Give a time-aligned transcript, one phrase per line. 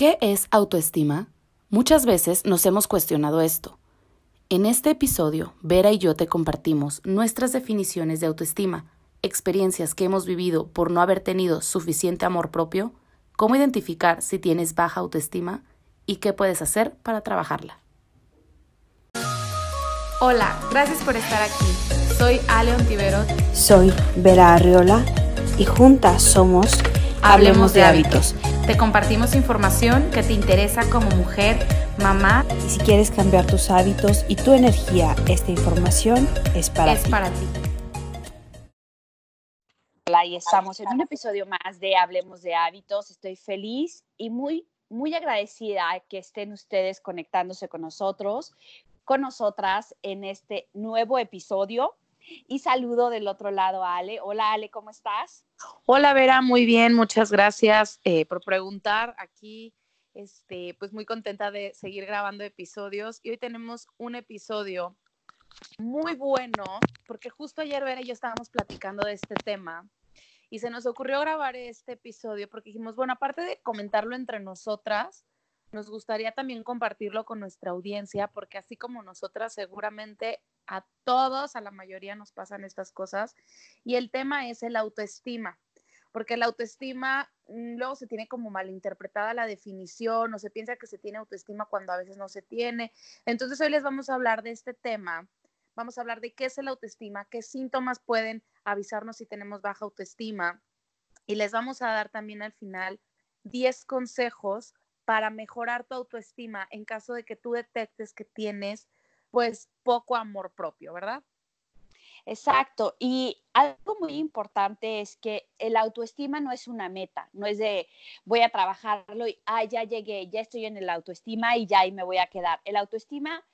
[0.00, 1.28] ¿Qué es autoestima?
[1.68, 3.76] Muchas veces nos hemos cuestionado esto.
[4.48, 8.86] En este episodio, Vera y yo te compartimos nuestras definiciones de autoestima,
[9.20, 12.94] experiencias que hemos vivido por no haber tenido suficiente amor propio,
[13.36, 15.64] cómo identificar si tienes baja autoestima
[16.06, 17.78] y qué puedes hacer para trabajarla.
[20.22, 22.14] Hola, gracias por estar aquí.
[22.16, 23.26] Soy Ale Ontiveros.
[23.52, 25.04] Soy Vera Arriola
[25.58, 26.78] y juntas somos
[27.20, 28.34] Hablemos de hábitos.
[28.70, 31.56] Te compartimos información que te interesa como mujer,
[31.98, 32.46] mamá.
[32.64, 37.10] Y si quieres cambiar tus hábitos y tu energía, esta información es para es ti.
[37.10, 37.46] para ti.
[40.06, 43.10] Hola, y estamos en un episodio más de Hablemos de Hábitos.
[43.10, 48.54] Estoy feliz y muy, muy agradecida que estén ustedes conectándose con nosotros,
[49.02, 51.96] con nosotras en este nuevo episodio.
[52.46, 54.20] Y saludo del otro lado a Ale.
[54.22, 55.44] Hola Ale, ¿cómo estás?
[55.84, 59.14] Hola Vera, muy bien, muchas gracias eh, por preguntar.
[59.18, 59.74] Aquí,
[60.14, 64.96] este, pues muy contenta de seguir grabando episodios y hoy tenemos un episodio
[65.78, 66.64] muy bueno
[67.06, 69.88] porque justo ayer Vera y yo estábamos platicando de este tema
[70.48, 75.24] y se nos ocurrió grabar este episodio porque dijimos, bueno, aparte de comentarlo entre nosotras,
[75.72, 80.40] nos gustaría también compartirlo con nuestra audiencia porque así como nosotras seguramente
[80.70, 83.34] a todos, a la mayoría nos pasan estas cosas.
[83.84, 85.58] Y el tema es el autoestima,
[86.12, 90.86] porque la autoestima mm, luego se tiene como malinterpretada la definición o se piensa que
[90.86, 92.92] se tiene autoestima cuando a veces no se tiene.
[93.26, 95.28] Entonces hoy les vamos a hablar de este tema.
[95.74, 99.84] Vamos a hablar de qué es el autoestima, qué síntomas pueden avisarnos si tenemos baja
[99.84, 100.62] autoestima.
[101.26, 103.00] Y les vamos a dar también al final
[103.42, 104.74] 10 consejos
[105.04, 108.86] para mejorar tu autoestima en caso de que tú detectes que tienes
[109.30, 111.22] pues poco amor propio, ¿verdad?
[112.26, 112.96] Exacto.
[112.98, 117.88] Y algo muy importante es que el autoestima no es una meta, no es de
[118.24, 121.92] voy a trabajarlo y ah, ya llegué, ya estoy en el autoestima y ya ahí
[121.92, 122.60] me voy a quedar.
[122.64, 123.44] El autoestima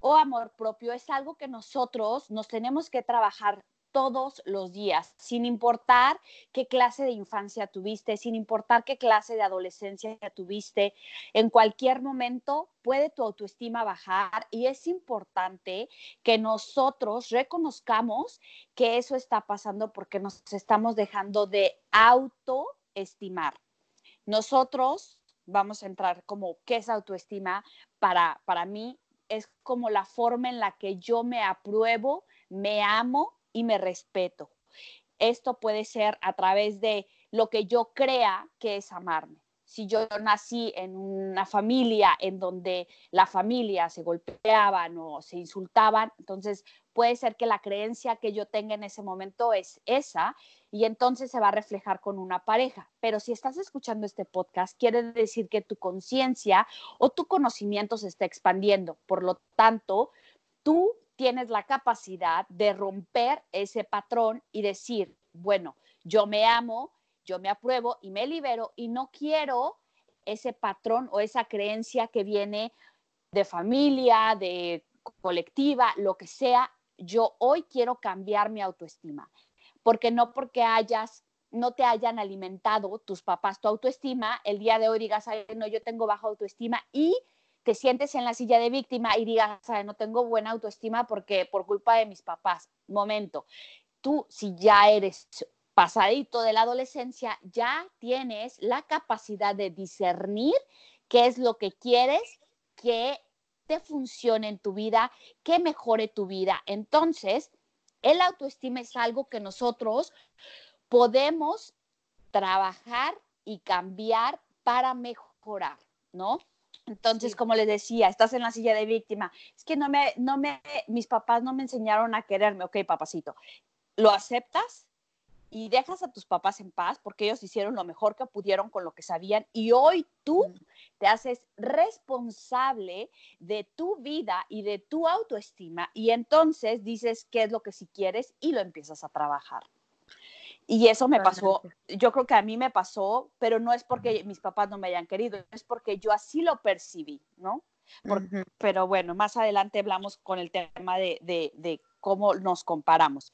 [0.00, 3.60] o amor propio es algo que nosotros nos tenemos que trabajar
[3.92, 6.18] todos los días, sin importar
[6.50, 10.94] qué clase de infancia tuviste, sin importar qué clase de adolescencia tuviste,
[11.32, 15.88] en cualquier momento puede tu autoestima bajar y es importante
[16.22, 18.40] que nosotros reconozcamos
[18.74, 23.54] que eso está pasando porque nos estamos dejando de autoestimar.
[24.24, 27.64] Nosotros vamos a entrar como qué es autoestima
[27.98, 28.98] para para mí
[29.28, 34.50] es como la forma en la que yo me apruebo, me amo y me respeto.
[35.18, 39.42] Esto puede ser a través de lo que yo crea que es amarme.
[39.64, 46.12] Si yo nací en una familia en donde la familia se golpeaban o se insultaban,
[46.18, 50.36] entonces puede ser que la creencia que yo tenga en ese momento es esa
[50.70, 52.90] y entonces se va a reflejar con una pareja.
[53.00, 56.66] Pero si estás escuchando este podcast, quiere decir que tu conciencia
[56.98, 58.98] o tu conocimiento se está expandiendo.
[59.06, 60.10] Por lo tanto,
[60.62, 66.92] tú tienes la capacidad de romper ese patrón y decir, bueno, yo me amo,
[67.24, 69.78] yo me apruebo y me libero y no quiero
[70.24, 72.72] ese patrón o esa creencia que viene
[73.32, 74.84] de familia, de
[75.20, 79.30] colectiva, lo que sea, yo hoy quiero cambiar mi autoestima,
[79.82, 84.88] porque no porque hayas no te hayan alimentado tus papás tu autoestima, el día de
[84.88, 87.14] hoy digas, no, yo tengo baja autoestima y
[87.62, 91.66] te sientes en la silla de víctima y digas, no tengo buena autoestima porque por
[91.66, 92.68] culpa de mis papás.
[92.88, 93.46] Momento,
[94.00, 95.28] tú si ya eres
[95.74, 100.54] pasadito de la adolescencia, ya tienes la capacidad de discernir
[101.08, 102.40] qué es lo que quieres
[102.74, 103.18] que
[103.66, 105.12] te funcione en tu vida,
[105.42, 106.62] que mejore tu vida.
[106.66, 107.50] Entonces,
[108.02, 110.12] el autoestima es algo que nosotros
[110.88, 111.74] podemos
[112.32, 115.78] trabajar y cambiar para mejorar,
[116.12, 116.38] ¿no?
[116.92, 119.32] Entonces, como les decía, estás en la silla de víctima.
[119.56, 122.64] Es que no me, no me, mis papás no me enseñaron a quererme.
[122.64, 123.34] Ok, papacito,
[123.96, 124.86] lo aceptas
[125.48, 128.84] y dejas a tus papás en paz porque ellos hicieron lo mejor que pudieron con
[128.84, 130.54] lo que sabían y hoy tú
[130.98, 137.52] te haces responsable de tu vida y de tu autoestima y entonces dices qué es
[137.52, 139.62] lo que sí quieres y lo empiezas a trabajar.
[140.66, 144.22] Y eso me pasó, yo creo que a mí me pasó, pero no es porque
[144.24, 147.62] mis papás no me hayan querido, es porque yo así lo percibí, ¿no?
[148.58, 153.32] Pero bueno, más adelante hablamos con el tema de, de, cómo nos comparamos.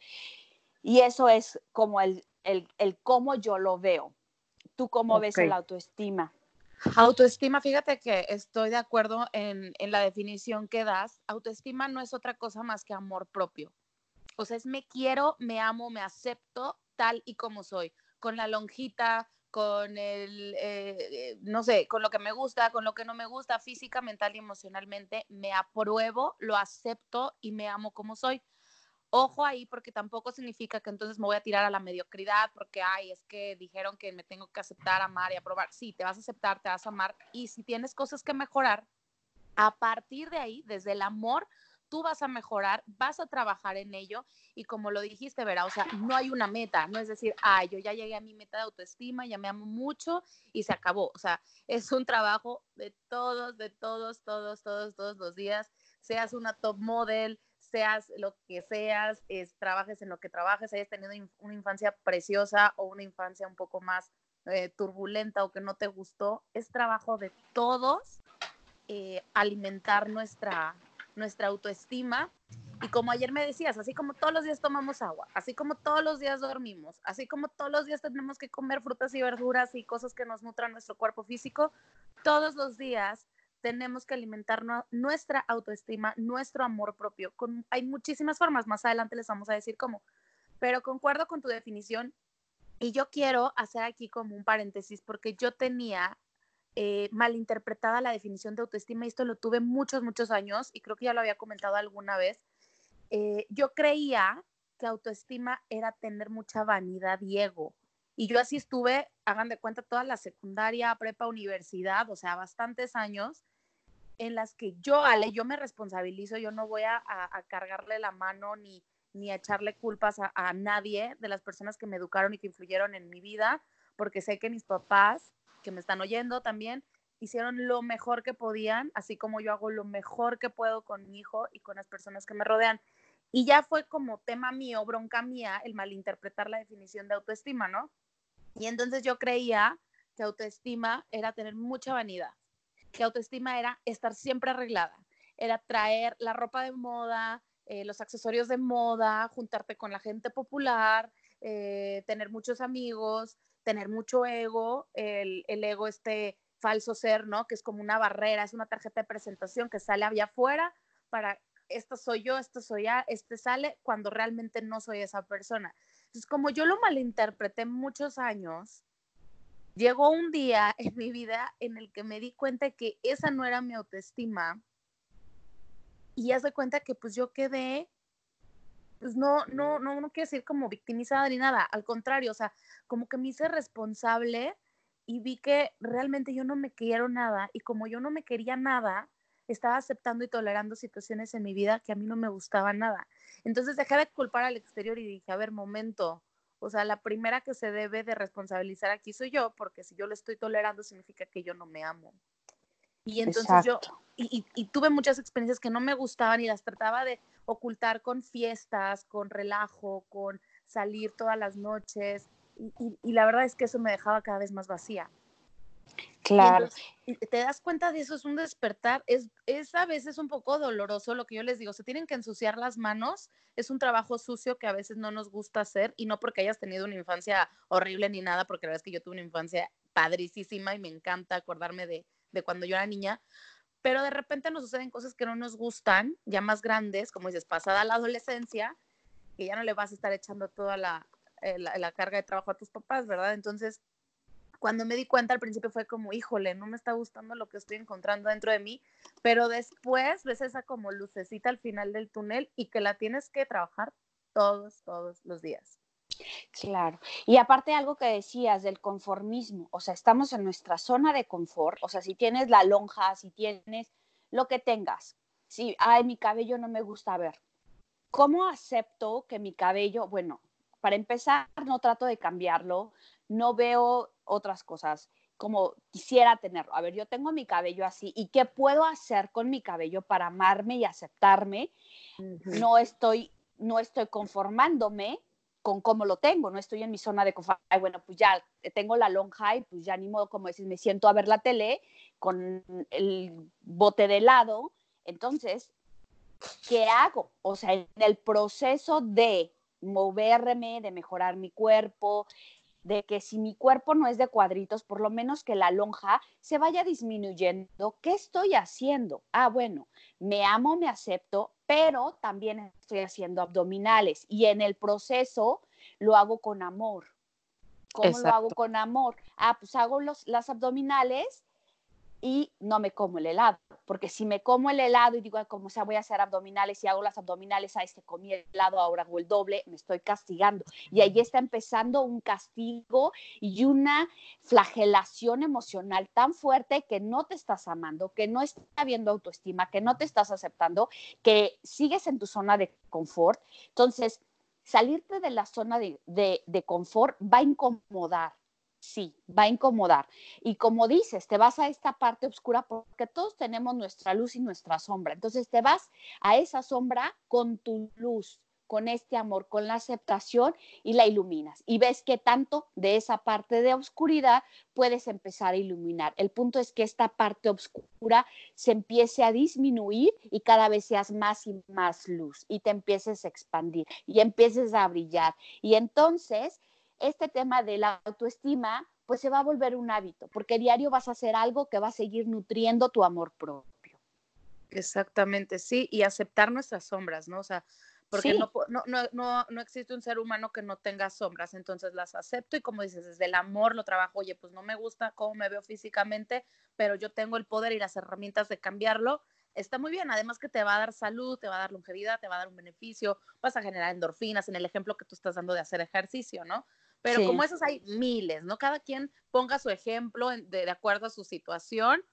[0.82, 4.12] Y eso es como el, el, el cómo yo lo veo.
[4.74, 6.32] ¿Tú cómo ves la autoestima?
[6.96, 11.20] Autoestima, fíjate que estoy de acuerdo en, en, la definición que das.
[11.26, 13.72] Autoestima no es otra cosa más que amor propio.
[14.36, 18.48] O sea, es me quiero, me amo, me acepto tal y como soy, con la
[18.48, 23.14] lonjita, con el, eh, no sé, con lo que me gusta, con lo que no
[23.14, 28.42] me gusta, física, mental y emocionalmente, me apruebo, lo acepto y me amo como soy.
[29.10, 32.82] Ojo ahí, porque tampoco significa que entonces me voy a tirar a la mediocridad, porque,
[32.82, 35.72] ay, es que dijeron que me tengo que aceptar, amar y aprobar.
[35.72, 37.16] Sí, te vas a aceptar, te vas a amar.
[37.32, 38.86] Y si tienes cosas que mejorar,
[39.56, 41.48] a partir de ahí, desde el amor,
[41.88, 45.70] tú vas a mejorar, vas a trabajar en ello y como lo dijiste, Vera, o
[45.70, 48.58] sea, no hay una meta, no es decir, ay, yo ya llegué a mi meta
[48.58, 51.10] de autoestima, ya me amo mucho y se acabó.
[51.14, 55.70] O sea, es un trabajo de todos, de todos, todos, todos, todos los días,
[56.00, 60.88] seas una top model, seas lo que seas, es, trabajes en lo que trabajes, hayas
[60.88, 64.10] tenido una infancia preciosa o una infancia un poco más
[64.46, 68.20] eh, turbulenta o que no te gustó, es trabajo de todos
[68.90, 70.74] eh, alimentar nuestra,
[71.18, 72.30] nuestra autoestima.
[72.80, 76.02] Y como ayer me decías, así como todos los días tomamos agua, así como todos
[76.04, 79.82] los días dormimos, así como todos los días tenemos que comer frutas y verduras y
[79.82, 81.72] cosas que nos nutran nuestro cuerpo físico,
[82.22, 83.26] todos los días
[83.62, 84.62] tenemos que alimentar
[84.92, 87.32] nuestra autoestima, nuestro amor propio.
[87.70, 90.00] Hay muchísimas formas, más adelante les vamos a decir cómo,
[90.60, 92.14] pero concuerdo con tu definición
[92.78, 96.16] y yo quiero hacer aquí como un paréntesis porque yo tenía
[96.80, 100.94] eh, malinterpretada la definición de autoestima y esto lo tuve muchos, muchos años y creo
[100.94, 102.38] que ya lo había comentado alguna vez.
[103.10, 104.44] Eh, yo creía
[104.78, 107.74] que autoestima era tener mucha vanidad y ego.
[108.14, 112.94] Y yo así estuve, hagan de cuenta, toda la secundaria, prepa, universidad, o sea, bastantes
[112.94, 113.42] años
[114.18, 117.02] en las que yo, Ale, yo me responsabilizo, yo no voy a,
[117.48, 118.84] cargarle la mano ni,
[119.14, 122.46] ni a echarle culpas a, a, nadie de las personas que me educaron y que
[122.46, 123.64] influyeron en mi vida,
[123.96, 125.32] porque sé que mis papás,
[125.68, 126.82] que me están oyendo también,
[127.20, 131.18] hicieron lo mejor que podían, así como yo hago lo mejor que puedo con mi
[131.18, 132.80] hijo y con las personas que me rodean.
[133.32, 137.90] Y ya fue como tema mío, bronca mía, el malinterpretar la definición de autoestima, ¿no?
[138.54, 139.78] Y entonces yo creía
[140.16, 142.30] que autoestima era tener mucha vanidad,
[142.90, 144.96] que autoestima era estar siempre arreglada,
[145.36, 150.30] era traer la ropa de moda, eh, los accesorios de moda, juntarte con la gente
[150.30, 151.12] popular,
[151.42, 153.36] eh, tener muchos amigos,
[153.68, 157.46] tener mucho ego, el, el, ego este falso ser, ¿no?
[157.46, 160.72] Que es como una barrera, es una tarjeta de presentación que sale allá afuera
[161.10, 161.38] para,
[161.68, 165.74] esto soy yo, esto soy ya, este sale cuando realmente no soy esa persona.
[166.06, 168.84] Entonces, como yo lo malinterpreté muchos años,
[169.74, 173.44] llegó un día en mi vida en el que me di cuenta que esa no
[173.44, 174.62] era mi autoestima
[176.14, 177.90] y ya se cuenta que pues yo quedé,
[178.98, 182.52] pues no, no, no, no quiero decir como victimizada ni nada, al contrario, o sea,
[182.86, 184.56] como que me hice responsable
[185.06, 188.56] y vi que realmente yo no me quiero nada y como yo no me quería
[188.56, 189.08] nada,
[189.46, 193.08] estaba aceptando y tolerando situaciones en mi vida que a mí no me gustaban nada.
[193.44, 196.22] Entonces dejé de culpar al exterior y dije, a ver, momento,
[196.58, 200.06] o sea, la primera que se debe de responsabilizar aquí soy yo, porque si yo
[200.06, 202.12] lo estoy tolerando significa que yo no me amo.
[203.08, 203.80] Y entonces yo,
[204.16, 208.22] y, y, tuve muchas experiencias que no me gustaban y las trataba de ocultar con
[208.22, 212.28] fiestas, con relajo, con salir todas las noches.
[212.58, 215.08] Y, y, la verdad es que eso me dejaba cada vez más vacía.
[216.22, 216.68] Claro.
[217.30, 221.14] te das cuenta de eso, es un despertar, es, es a veces un poco doloroso
[221.14, 224.58] lo que yo les digo, se tienen que ensuciar las manos, es un trabajo sucio
[224.58, 228.10] que a veces no nos gusta hacer y no porque hayas tenido una infancia horrible
[228.10, 231.36] ni nada, porque la verdad es que yo tuve una infancia padricísima y me encanta
[231.36, 232.04] acordarme de,
[232.38, 233.20] de cuando yo era niña,
[233.82, 237.44] pero de repente nos suceden cosas que no nos gustan, ya más grandes, como dices,
[237.44, 238.76] pasada la adolescencia,
[239.36, 241.06] que ya no le vas a estar echando toda la,
[241.42, 243.34] eh, la, la carga de trabajo a tus papás, ¿verdad?
[243.34, 243.80] Entonces
[244.58, 247.58] cuando me di cuenta al principio fue como, híjole, no me está gustando lo que
[247.58, 248.82] estoy encontrando dentro de mí,
[249.22, 253.46] pero después ves esa como lucecita al final del túnel y que la tienes que
[253.46, 253.92] trabajar
[254.32, 255.78] todos, todos los días.
[256.50, 256.98] Claro.
[257.26, 261.78] Y aparte algo que decías del conformismo, o sea, estamos en nuestra zona de confort,
[261.82, 263.92] o sea, si tienes la lonja, si tienes
[264.30, 267.40] lo que tengas, si, ay, mi cabello no me gusta ver,
[268.10, 270.40] ¿cómo acepto que mi cabello, bueno,
[270.80, 272.92] para empezar, no trato de cambiarlo,
[273.28, 276.74] no veo otras cosas como quisiera tenerlo.
[276.74, 280.26] A ver, yo tengo mi cabello así y qué puedo hacer con mi cabello para
[280.26, 281.70] amarme y aceptarme.
[282.44, 285.20] No estoy no estoy conformándome
[285.68, 287.60] con cómo lo tengo, no estoy en mi zona de confort.
[287.78, 288.42] Bueno, pues ya
[288.74, 291.40] tengo la lonja y pues ya ni modo, como decís, me siento a ver la
[291.40, 291.82] tele
[292.18, 294.72] con el bote de helado.
[295.04, 295.70] Entonces,
[296.66, 297.32] ¿qué hago?
[297.42, 302.26] O sea, en el proceso de moverme, de mejorar mi cuerpo,
[302.82, 306.20] de que si mi cuerpo no es de cuadritos, por lo menos que la lonja
[306.40, 307.96] se vaya disminuyendo.
[308.00, 309.22] ¿Qué estoy haciendo?
[309.32, 315.60] Ah, bueno, me amo, me acepto, pero también estoy haciendo abdominales y en el proceso
[315.98, 317.06] lo hago con amor,
[317.92, 319.16] ¿Cómo lo hago con amor?
[319.36, 321.44] Ah, pues hago los, las abdominales
[322.20, 325.70] y no me como el helado, porque si me como el helado y digo, como
[325.70, 329.02] sea, voy a hacer abdominales y hago las abdominales, a este comí el helado, ahora
[329.02, 330.64] hago el doble, me estoy castigando.
[330.90, 334.08] Y ahí está empezando un castigo y una
[334.42, 339.80] flagelación emocional tan fuerte que no te estás amando, que no está habiendo autoestima, que
[339.80, 340.88] no te estás aceptando,
[341.22, 343.40] que sigues en tu zona de confort.
[343.68, 344.20] Entonces,
[344.64, 348.37] salirte de la zona de, de confort va a incomodar
[348.80, 350.06] sí, va a incomodar.
[350.40, 354.40] Y como dices, te vas a esta parte oscura porque todos tenemos nuestra luz y
[354.40, 355.14] nuestra sombra.
[355.14, 360.54] Entonces te vas a esa sombra con tu luz, con este amor, con la aceptación
[360.84, 361.64] y la iluminas.
[361.66, 364.42] Y ves que tanto de esa parte de oscuridad
[364.74, 366.12] puedes empezar a iluminar.
[366.16, 371.10] El punto es que esta parte oscura se empiece a disminuir y cada vez seas
[371.10, 375.34] más y más luz y te empieces a expandir y empieces a brillar.
[375.62, 376.60] Y entonces
[377.00, 381.08] este tema de la autoestima, pues se va a volver un hábito, porque diario vas
[381.08, 383.98] a hacer algo que va a seguir nutriendo tu amor propio.
[384.70, 387.40] Exactamente, sí, y aceptar nuestras sombras, ¿no?
[387.40, 387.64] O sea,
[388.10, 392.14] porque no, no, no, no, existe un ser humano que no tenga sombras, entonces las
[392.14, 395.34] acepto y como dices, desde el amor lo trabajo, oye, pues no me gusta cómo
[395.34, 399.22] me veo físicamente, pero yo tengo el poder y las herramientas de cambiarlo,
[399.54, 402.18] está muy bien, además que te va a dar salud, te va a dar longevidad,
[402.18, 405.14] te va a dar un beneficio, vas a generar endorfinas en el ejemplo que tú
[405.14, 406.66] estás dando de hacer ejercicio, ¿no?
[407.02, 408.58] Pero como esos hay miles, ¿no?
[408.58, 412.04] Cada quien ponga su ejemplo de, acuerdo a su situación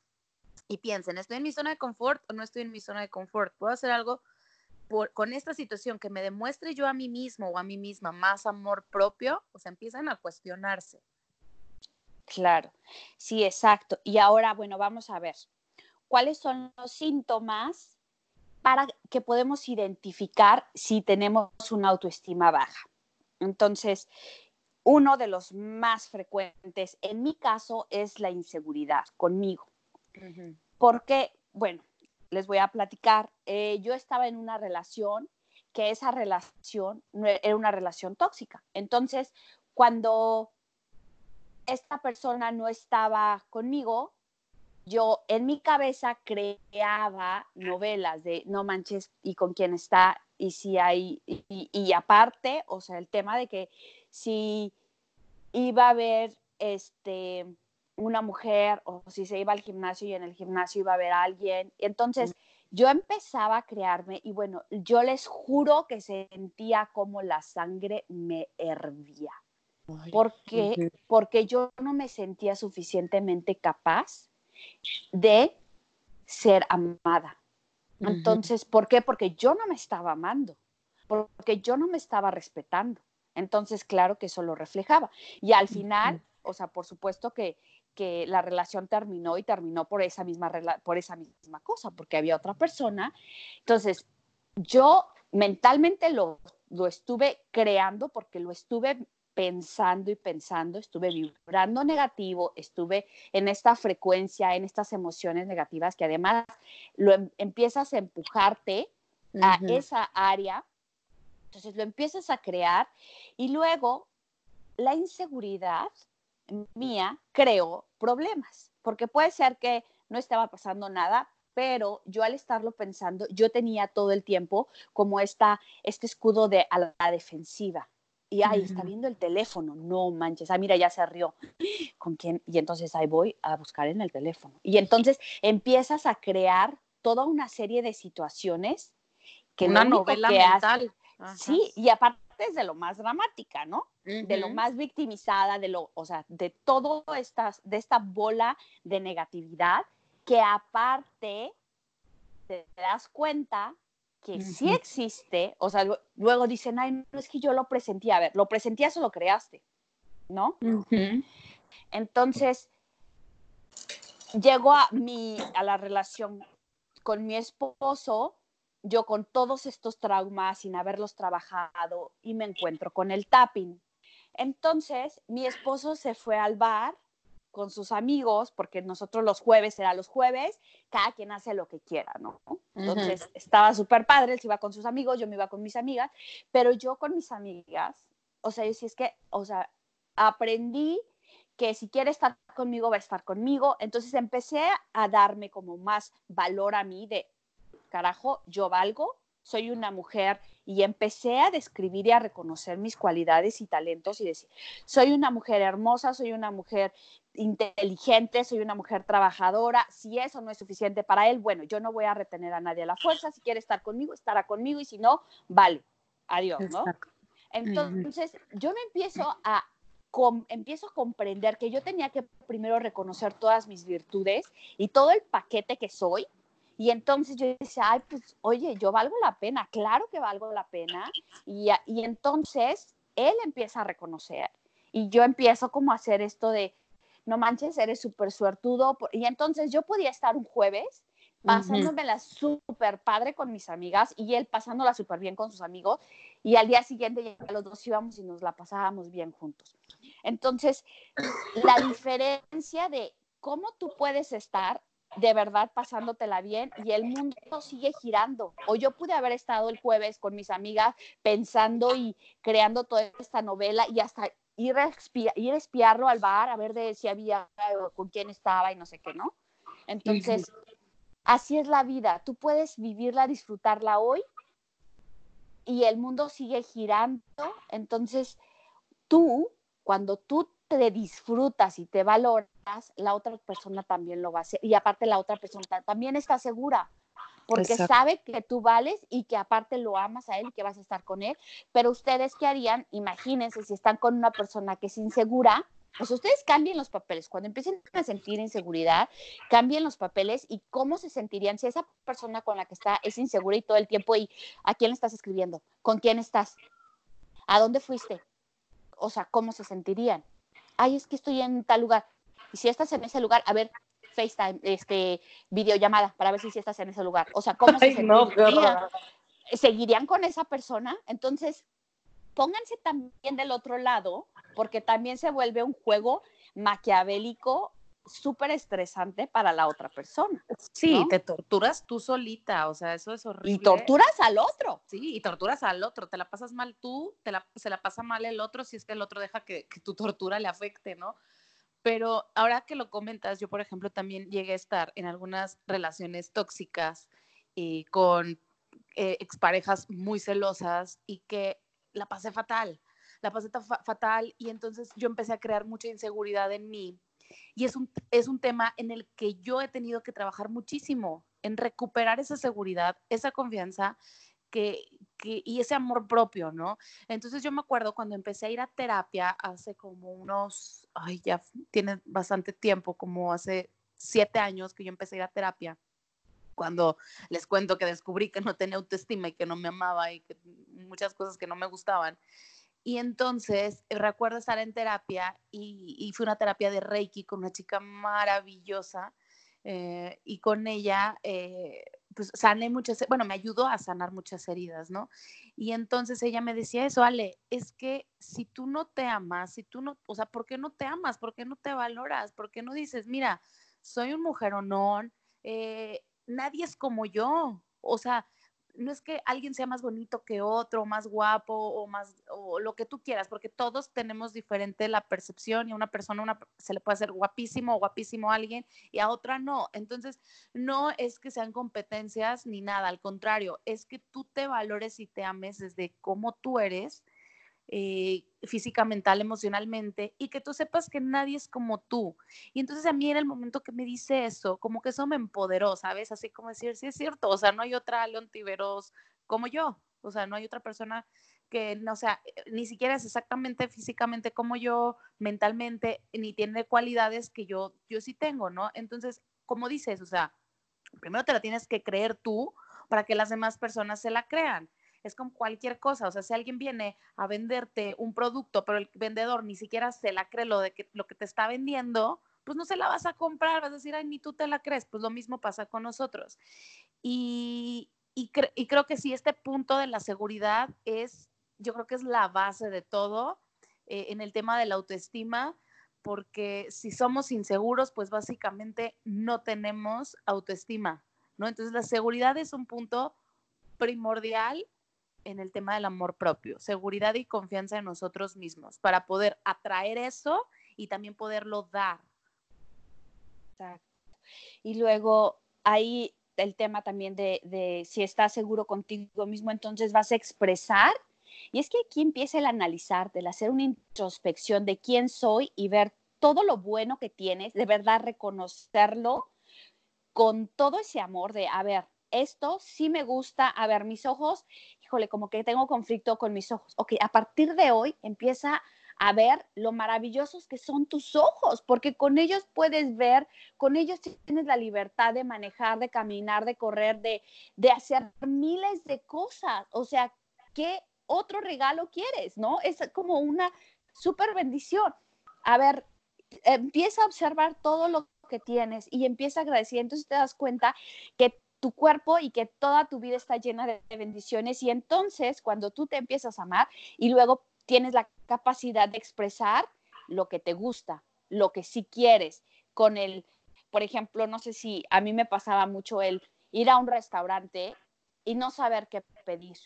[0.67, 3.09] y piensen, ¿estoy en mi zona de confort o no estoy en mi zona de
[3.09, 3.53] confort?
[3.57, 4.21] ¿Puedo hacer algo
[4.87, 8.11] por, con esta situación que me demuestre yo a mí mismo o a mí misma
[8.11, 9.43] más amor propio?
[9.51, 11.01] O sea, empiezan a cuestionarse.
[12.25, 12.71] Claro,
[13.17, 13.99] sí, exacto.
[14.03, 15.35] Y ahora, bueno, vamos a ver,
[16.07, 17.97] ¿cuáles son los síntomas
[18.61, 22.89] para que podemos identificar si tenemos una autoestima baja?
[23.39, 24.09] Entonces,
[24.85, 29.67] uno de los más frecuentes en mi caso es la inseguridad conmigo.
[30.77, 31.83] Porque, bueno,
[32.29, 35.27] les voy a platicar, eh, yo estaba en una relación
[35.73, 38.63] que esa relación era una relación tóxica.
[38.73, 39.33] Entonces,
[39.73, 40.51] cuando
[41.65, 44.13] esta persona no estaba conmigo,
[44.85, 50.77] yo en mi cabeza creaba novelas de no manches y con quién está y si
[50.77, 53.69] hay, y aparte, o sea, el tema de que
[54.15, 54.71] si
[55.51, 57.45] iba a haber este,
[57.97, 61.11] una mujer o si se iba al gimnasio y en el gimnasio iba a haber
[61.11, 61.73] alguien.
[61.79, 62.33] Entonces
[62.71, 68.47] yo empezaba a crearme y bueno, yo les juro que sentía como la sangre me
[68.57, 69.33] hervía.
[70.13, 74.29] porque, porque yo no me sentía suficientemente capaz
[75.11, 75.53] de
[76.25, 77.37] ser amada.
[77.99, 79.01] Entonces, ¿por qué?
[79.01, 80.55] Porque yo no me estaba amando,
[81.07, 83.01] porque yo no me estaba respetando.
[83.35, 85.11] Entonces, claro que eso lo reflejaba.
[85.41, 87.57] Y al final, o sea, por supuesto que,
[87.93, 90.51] que la relación terminó y terminó por esa misma,
[90.83, 93.13] por esa misma cosa, porque había otra persona.
[93.59, 94.05] Entonces,
[94.55, 96.39] yo mentalmente lo,
[96.69, 98.97] lo estuve creando porque lo estuve
[99.35, 106.05] pensando y pensando, estuve vibrando negativo, estuve en esta frecuencia, en estas emociones negativas que
[106.05, 106.45] además
[106.95, 108.89] lo em, empiezas a empujarte
[109.41, 110.63] a esa área
[111.55, 112.87] entonces lo empiezas a crear
[113.37, 114.07] y luego
[114.75, 115.87] la inseguridad
[116.73, 122.71] mía creó problemas, porque puede ser que no estaba pasando nada, pero yo al estarlo
[122.73, 127.87] pensando, yo tenía todo el tiempo como esta, este escudo de a la defensiva.
[128.29, 131.35] Y ahí está viendo el teléfono, no manches, ah, mira, ya se rió.
[131.97, 132.41] ¿Con quién?
[132.45, 134.59] Y entonces ahí voy a buscar en el teléfono.
[134.61, 138.91] Y entonces empiezas a crear toda una serie de situaciones
[139.55, 140.91] que una novela mental.
[141.37, 143.87] Sí, y aparte es de lo más dramática, ¿no?
[144.03, 148.99] De lo más victimizada, de lo, o sea, de todo estas, de esta bola de
[148.99, 149.85] negatividad
[150.25, 151.53] que aparte
[152.47, 153.73] te das cuenta
[154.21, 158.19] que sí existe, o sea, luego dicen, ay, no es que yo lo presentí, a
[158.19, 159.61] ver, lo presentías o lo creaste,
[160.29, 160.57] ¿no?
[161.91, 162.69] Entonces,
[164.33, 166.43] llego a mi, a la relación
[167.03, 168.35] con mi esposo
[168.85, 173.81] yo con todos estos traumas sin haberlos trabajado y me encuentro con el tapping.
[174.35, 176.95] Entonces, mi esposo se fue al bar
[177.51, 181.79] con sus amigos, porque nosotros los jueves era los jueves, cada quien hace lo que
[181.79, 182.41] quiera, ¿no?
[182.75, 185.77] Entonces, estaba súper padre, él se iba con sus amigos, yo me iba con mis
[185.77, 186.11] amigas,
[186.51, 188.05] pero yo con mis amigas,
[188.41, 189.69] o sea, yo sí es que, o sea,
[190.17, 190.99] aprendí
[191.55, 193.77] que si quiere estar conmigo, va a estar conmigo.
[193.79, 194.61] Entonces empecé
[194.93, 197.25] a darme como más valor a mí de,
[197.89, 203.61] carajo, yo valgo, soy una mujer y empecé a describir y a reconocer mis cualidades
[203.61, 204.49] y talentos y decir,
[204.85, 206.91] soy una mujer hermosa, soy una mujer
[207.33, 211.91] inteligente, soy una mujer trabajadora, si eso no es suficiente para él, bueno, yo no
[211.91, 214.85] voy a retener a nadie a la fuerza, si quiere estar conmigo, estará conmigo y
[214.85, 215.83] si no, vale,
[216.27, 216.83] adiós, ¿no?
[217.51, 219.63] Entonces, yo me empiezo a
[220.49, 224.45] empiezo a comprender que yo tenía que primero reconocer todas mis virtudes
[224.77, 226.25] y todo el paquete que soy.
[226.77, 230.67] Y entonces yo decía, ay, pues, oye, yo valgo la pena, claro que valgo la
[230.67, 231.11] pena.
[231.45, 234.49] Y, y entonces él empieza a reconocer.
[234.91, 236.75] Y yo empiezo como a hacer esto de,
[237.25, 238.97] no manches, eres súper suertudo.
[239.11, 241.03] Y entonces yo podía estar un jueves
[241.45, 245.99] pasándomela súper padre con mis amigas y él pasándola súper bien con sus amigos.
[246.43, 249.75] Y al día siguiente ya los dos íbamos y nos la pasábamos bien juntos.
[250.23, 250.83] Entonces,
[251.63, 254.81] la diferencia de cómo tú puedes estar
[255.17, 258.53] de verdad pasándotela bien y el mundo sigue girando.
[258.67, 263.41] O yo pude haber estado el jueves con mis amigas pensando y creando toda esta
[263.41, 264.91] novela y hasta ir a,
[265.35, 267.49] ir a espiarlo al bar a ver de si había
[267.95, 269.33] con quién estaba y no sé qué, ¿no?
[269.87, 270.51] Entonces,
[271.23, 272.21] así es la vida.
[272.25, 274.23] Tú puedes vivirla, disfrutarla hoy
[275.65, 277.23] y el mundo sigue girando.
[277.69, 278.37] Entonces,
[279.07, 279.49] tú,
[279.83, 282.47] cuando tú te disfrutas y te valoras,
[282.95, 284.59] la otra persona también lo va a hacer.
[284.63, 286.89] Y aparte la otra persona también está segura,
[287.47, 290.77] porque sabe que tú vales y que aparte lo amas a él y que vas
[290.77, 291.37] a estar con él.
[291.71, 292.87] Pero ustedes, ¿qué harían?
[292.91, 295.67] Imagínense si están con una persona que es insegura,
[295.97, 297.29] pues ustedes cambien los papeles.
[297.29, 299.09] Cuando empiecen a sentir inseguridad,
[299.49, 303.17] cambien los papeles y cómo se sentirían si esa persona con la que está es
[303.17, 304.29] insegura y todo el tiempo y
[304.63, 306.57] a quién le estás escribiendo, con quién estás,
[307.47, 308.21] a dónde fuiste,
[308.97, 310.23] o sea, cómo se sentirían.
[310.77, 312.05] Ay, es que estoy en tal lugar.
[312.53, 313.71] Y si estás en ese lugar, a ver,
[314.15, 317.27] FaceTime, este, videollamada, para ver si, si estás en ese lugar.
[317.33, 318.79] O sea, ¿cómo se sentirían?
[319.51, 320.97] ¿Seguirían con esa persona?
[321.05, 321.65] Entonces,
[322.33, 326.23] pónganse también del otro lado, porque también se vuelve un juego
[326.55, 327.73] maquiavélico
[328.05, 330.43] súper estresante para la otra persona.
[330.73, 333.51] Sí, te torturas tú solita, o sea, eso es horrible.
[333.51, 334.83] Y torturas al otro.
[334.85, 338.03] Sí, y torturas al otro, te la pasas mal tú, te la, se la pasa
[338.03, 340.95] mal el otro si es que el otro deja que, que tu tortura le afecte,
[340.95, 341.15] ¿no?
[341.81, 346.31] Pero ahora que lo comentas, yo, por ejemplo, también llegué a estar en algunas relaciones
[346.31, 347.07] tóxicas
[347.53, 348.39] y eh, con
[348.95, 351.61] eh, exparejas muy celosas y que
[351.93, 352.81] la pasé fatal,
[353.21, 356.99] la pasé fatal y entonces yo empecé a crear mucha inseguridad en mí
[357.55, 361.25] y es un, es un tema en el que yo he tenido que trabajar muchísimo,
[361.41, 363.97] en recuperar esa seguridad, esa confianza
[364.49, 364.83] que,
[365.17, 366.77] que, y ese amor propio, ¿no?
[367.07, 371.41] Entonces yo me acuerdo cuando empecé a ir a terapia hace como unos, ay, ya
[371.71, 375.77] tiene bastante tiempo, como hace siete años que yo empecé a ir a terapia
[376.55, 376.97] cuando
[377.29, 380.37] les cuento que descubrí que no tenía autoestima y que no me amaba y que
[380.87, 382.17] muchas cosas que no me gustaban.
[382.85, 387.51] Y entonces eh, recuerdo estar en terapia y, fue una terapia de Reiki con una
[387.51, 389.11] chica maravillosa
[389.63, 394.91] eh, y con ella eh, pues sané muchas, bueno, me ayudó a sanar muchas heridas,
[394.91, 395.09] ¿no?
[395.55, 399.63] Y entonces ella me decía eso, Ale, es que si tú no te amas, si
[399.63, 401.17] tú no, o sea, ¿por qué no te amas?
[401.17, 402.33] ¿Por qué no te valoras?
[402.33, 403.41] ¿Por qué no dices, mira,
[403.81, 407.63] soy un mujeronón, eh, nadie es como yo.
[407.81, 408.27] O sea,
[408.77, 412.75] no es que alguien sea más bonito que otro, más guapo o más o lo
[412.75, 416.79] que tú quieras, porque todos tenemos diferente la percepción y a una persona se le
[416.79, 419.69] puede hacer guapísimo o guapísimo a alguien y a otra no.
[419.73, 420.19] Entonces,
[420.53, 425.07] no es que sean competencias ni nada, al contrario, es que tú te valores y
[425.07, 427.03] te ames desde cómo tú eres
[427.67, 432.15] eh, física, mental, emocionalmente, y que tú sepas que nadie es como tú.
[432.53, 435.15] Y entonces a mí en el momento que me dice eso, como que eso me
[435.15, 436.11] empoderó, ¿sabes?
[436.11, 438.93] Así como decir, sí es cierto, o sea, no hay otra León Tiveros
[439.27, 441.07] como yo, o sea, no hay otra persona
[441.49, 447.45] que, o sea, ni siquiera es exactamente físicamente como yo, mentalmente, ni tiene cualidades que
[447.45, 448.69] yo, yo sí tengo, ¿no?
[448.73, 450.33] Entonces, como dices, o sea,
[451.01, 452.53] primero te la tienes que creer tú
[452.89, 454.69] para que las demás personas se la crean
[455.07, 458.89] es como cualquier cosa, o sea, si alguien viene a venderte un producto, pero el
[458.93, 462.55] vendedor ni siquiera se la cree lo de que lo que te está vendiendo, pues
[462.55, 464.85] no se la vas a comprar, vas a decir, ay, ni tú te la crees,
[464.85, 466.39] pues lo mismo pasa con nosotros.
[467.01, 472.03] Y, y, creo que sí, este punto de la seguridad es, yo creo que es
[472.03, 473.39] la base de todo
[473.87, 475.55] eh, en el tema de la autoestima,
[476.01, 481.03] porque si somos inseguros, pues básicamente no tenemos autoestima,
[481.37, 481.47] ¿no?
[481.47, 483.15] Entonces la seguridad es un punto
[483.77, 484.65] primordial
[485.25, 489.97] en el tema del amor propio, seguridad y confianza en nosotros mismos, para poder atraer
[489.97, 491.99] eso y también poderlo dar.
[493.51, 493.85] Exacto.
[494.63, 500.15] Y luego ahí el tema también de, si estás seguro contigo mismo, entonces vas a
[500.15, 500.93] expresar.
[501.51, 505.67] Y es que aquí empieza el analizar, el hacer una introspección de quién soy y
[505.67, 509.29] ver todo lo bueno que tienes, de verdad reconocerlo
[510.13, 514.45] con todo ese amor de, a ver, esto sí me gusta, a ver, mis ojos,
[514.85, 516.73] híjole, como que tengo conflicto con mis ojos.
[516.77, 518.61] Ok, a partir de hoy empieza
[518.97, 523.99] a ver lo maravillosos que son tus ojos, porque con ellos puedes ver, con ellos
[523.99, 527.21] tienes la libertad de manejar, de caminar, de correr, de,
[527.57, 529.67] de hacer miles de cosas.
[529.71, 530.13] O sea,
[530.53, 532.37] ¿qué otro regalo quieres?
[532.37, 532.59] ¿No?
[532.61, 533.51] Es como una
[533.93, 534.93] súper bendición.
[535.43, 535.85] A ver,
[536.43, 539.79] empieza a observar todo lo que tienes y empieza a agradecer.
[539.79, 540.73] Entonces te das cuenta
[541.17, 545.71] que tu cuerpo y que toda tu vida está llena de bendiciones y entonces cuando
[545.71, 549.67] tú te empiezas a amar y luego tienes la capacidad de expresar
[550.07, 552.43] lo que te gusta, lo que sí quieres,
[552.75, 553.25] con el,
[553.71, 557.73] por ejemplo, no sé si a mí me pasaba mucho el ir a un restaurante
[558.23, 559.57] y no saber qué pedir.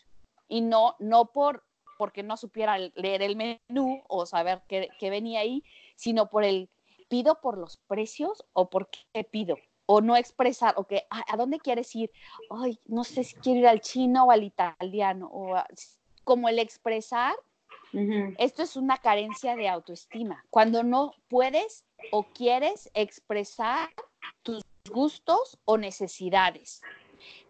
[0.48, 1.66] Y no, no por
[1.98, 5.62] porque no supiera leer el menú o saber qué, qué venía ahí,
[5.96, 6.70] sino por el
[7.10, 9.58] pido por los precios o por qué pido
[9.92, 12.12] o no expresar, o que, ¿a dónde quieres ir?
[12.48, 15.56] Ay, no sé si quiero ir al chino o al italiano, o
[16.22, 17.34] como el expresar
[18.38, 20.44] esto es una carencia de autoestima.
[20.50, 23.90] Cuando no puedes o quieres expresar
[24.44, 26.82] tus gustos o necesidades.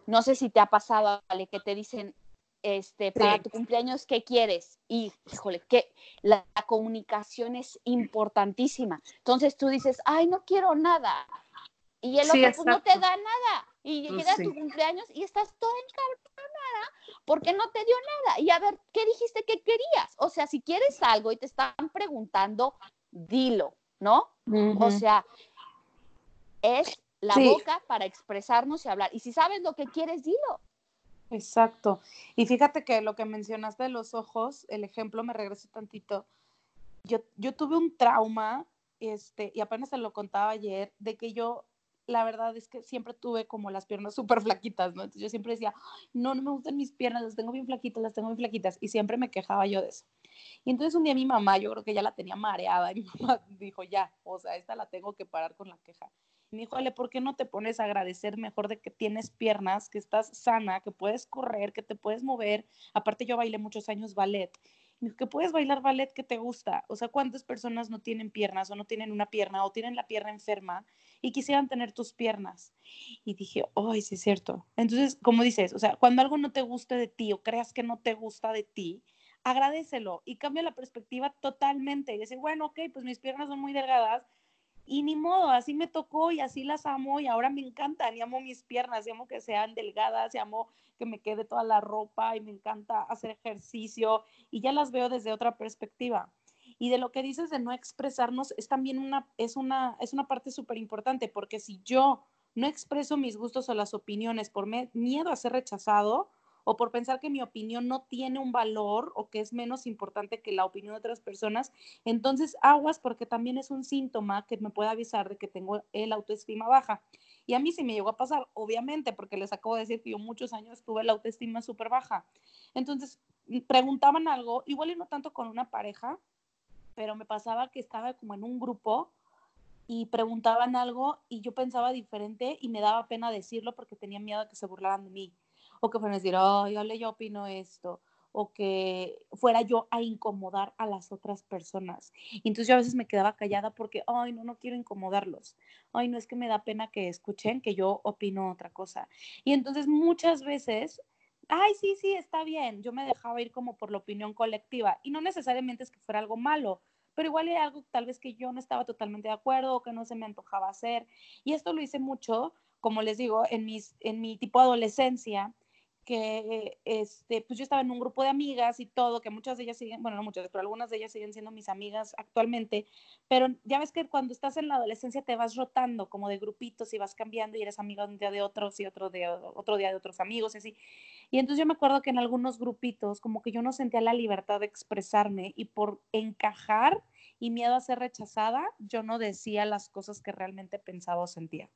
[0.06, 2.14] No sé si te ha pasado, Ale, que te dicen,
[2.62, 4.78] este, para tu cumpleaños, ¿qué quieres?
[4.88, 9.02] Y, híjole, que la, comunicación es importantísima.
[9.18, 11.26] Entonces tú dices, ay, no quiero nada.
[12.02, 13.66] Y el otro pues, no te da nada.
[13.82, 16.30] Y pues llega tu cumpleaños y estás toda encarnada
[17.24, 18.40] porque no te dio nada.
[18.40, 20.14] Y a ver, ¿qué dijiste que querías?
[20.16, 22.74] O sea, si quieres algo y te están preguntando,
[23.10, 24.28] dilo, ¿no?
[24.78, 25.24] O sea,
[26.62, 29.10] es la boca para expresarnos y hablar.
[29.12, 30.60] Y si sabes lo que quieres, dilo.
[31.30, 32.00] Exacto.
[32.34, 36.26] Y fíjate que lo que mencionaste de los ojos, el ejemplo me regreso tantito.
[37.04, 38.66] Yo, yo tuve un trauma,
[38.98, 41.64] este, y apenas se lo contaba ayer, de que yo
[42.10, 45.06] la verdad es que siempre tuve como las piernas súper flaquitas, ¿no?
[45.14, 45.72] Yo siempre decía,
[46.12, 48.88] no, no me gustan mis piernas, las tengo bien flaquitas, las tengo bien flaquitas, y
[48.88, 50.04] siempre me quejaba yo de eso.
[50.64, 53.06] Y entonces un día mi mamá, yo creo que ya la tenía mareada, y mi
[53.18, 56.10] mamá dijo, ya, o sea, esta la tengo que parar con la queja.
[56.50, 59.30] Y me dijo, Ale, ¿por qué no te pones a agradecer mejor de que tienes
[59.30, 62.66] piernas, que estás sana, que puedes correr, que te puedes mover?
[62.92, 64.50] Aparte yo bailé muchos años ballet
[65.16, 66.84] que puedes bailar ballet que te gusta.
[66.88, 70.06] O sea, ¿cuántas personas no tienen piernas o no tienen una pierna o tienen la
[70.06, 70.84] pierna enferma
[71.22, 72.74] y quisieran tener tus piernas?
[73.24, 74.66] Y dije, ay, sí es cierto.
[74.76, 77.82] Entonces, como dices, o sea, cuando algo no te guste de ti o creas que
[77.82, 79.02] no te gusta de ti,
[79.42, 82.14] agradecelo y cambia la perspectiva totalmente.
[82.14, 84.26] Y decir, bueno, ok, pues mis piernas son muy delgadas,
[84.90, 88.22] y ni modo, así me tocó y así las amo y ahora me encantan y
[88.22, 90.66] amo mis piernas, y amo que sean delgadas y amo
[90.98, 95.08] que me quede toda la ropa y me encanta hacer ejercicio y ya las veo
[95.08, 96.32] desde otra perspectiva.
[96.80, 100.26] Y de lo que dices de no expresarnos es también una, es una, es una
[100.26, 102.24] parte súper importante porque si yo
[102.56, 106.30] no expreso mis gustos o las opiniones por miedo a ser rechazado,
[106.70, 110.40] o por pensar que mi opinión no tiene un valor o que es menos importante
[110.40, 111.72] que la opinión de otras personas,
[112.04, 116.12] entonces aguas porque también es un síntoma que me puede avisar de que tengo el
[116.12, 117.02] autoestima baja.
[117.44, 120.10] Y a mí sí me llegó a pasar, obviamente, porque les acabo de decir que
[120.10, 122.24] yo muchos años tuve la autoestima súper baja.
[122.72, 126.20] Entonces, mm, preguntaban algo, igual y no tanto con una pareja,
[126.94, 129.10] pero me pasaba que estaba como en un grupo
[129.88, 134.42] y preguntaban algo y yo pensaba diferente y me daba pena decirlo porque tenía miedo
[134.42, 135.32] a que se burlaran de mí
[135.80, 138.00] o que fueran a decir, ay, Ale, yo opino esto,
[138.32, 142.12] o que fuera yo a incomodar a las otras personas.
[142.30, 145.56] Y entonces yo a veces me quedaba callada porque, ay, no, no quiero incomodarlos.
[145.92, 149.08] Ay, no es que me da pena que escuchen que yo opino otra cosa.
[149.44, 151.02] Y entonces muchas veces,
[151.48, 155.00] ay, sí, sí, está bien, yo me dejaba ir como por la opinión colectiva.
[155.02, 156.82] Y no necesariamente es que fuera algo malo,
[157.14, 159.92] pero igual era algo tal vez que yo no estaba totalmente de acuerdo o que
[159.92, 161.06] no se me antojaba hacer.
[161.42, 165.52] Y esto lo hice mucho, como les digo, en, mis, en mi tipo de adolescencia,
[166.04, 169.64] que este, pues yo estaba en un grupo de amigas y todo, que muchas de
[169.64, 172.86] ellas siguen, bueno, no muchas, pero algunas de ellas siguen siendo mis amigas actualmente,
[173.28, 176.92] pero ya ves que cuando estás en la adolescencia te vas rotando como de grupitos
[176.94, 179.90] y vas cambiando y eres amiga un día de otros y otro, de, otro día
[179.90, 180.76] de otros amigos y así.
[181.30, 184.14] Y entonces yo me acuerdo que en algunos grupitos como que yo no sentía la
[184.14, 187.02] libertad de expresarme y por encajar
[187.38, 191.70] y miedo a ser rechazada, yo no decía las cosas que realmente pensaba o sentía.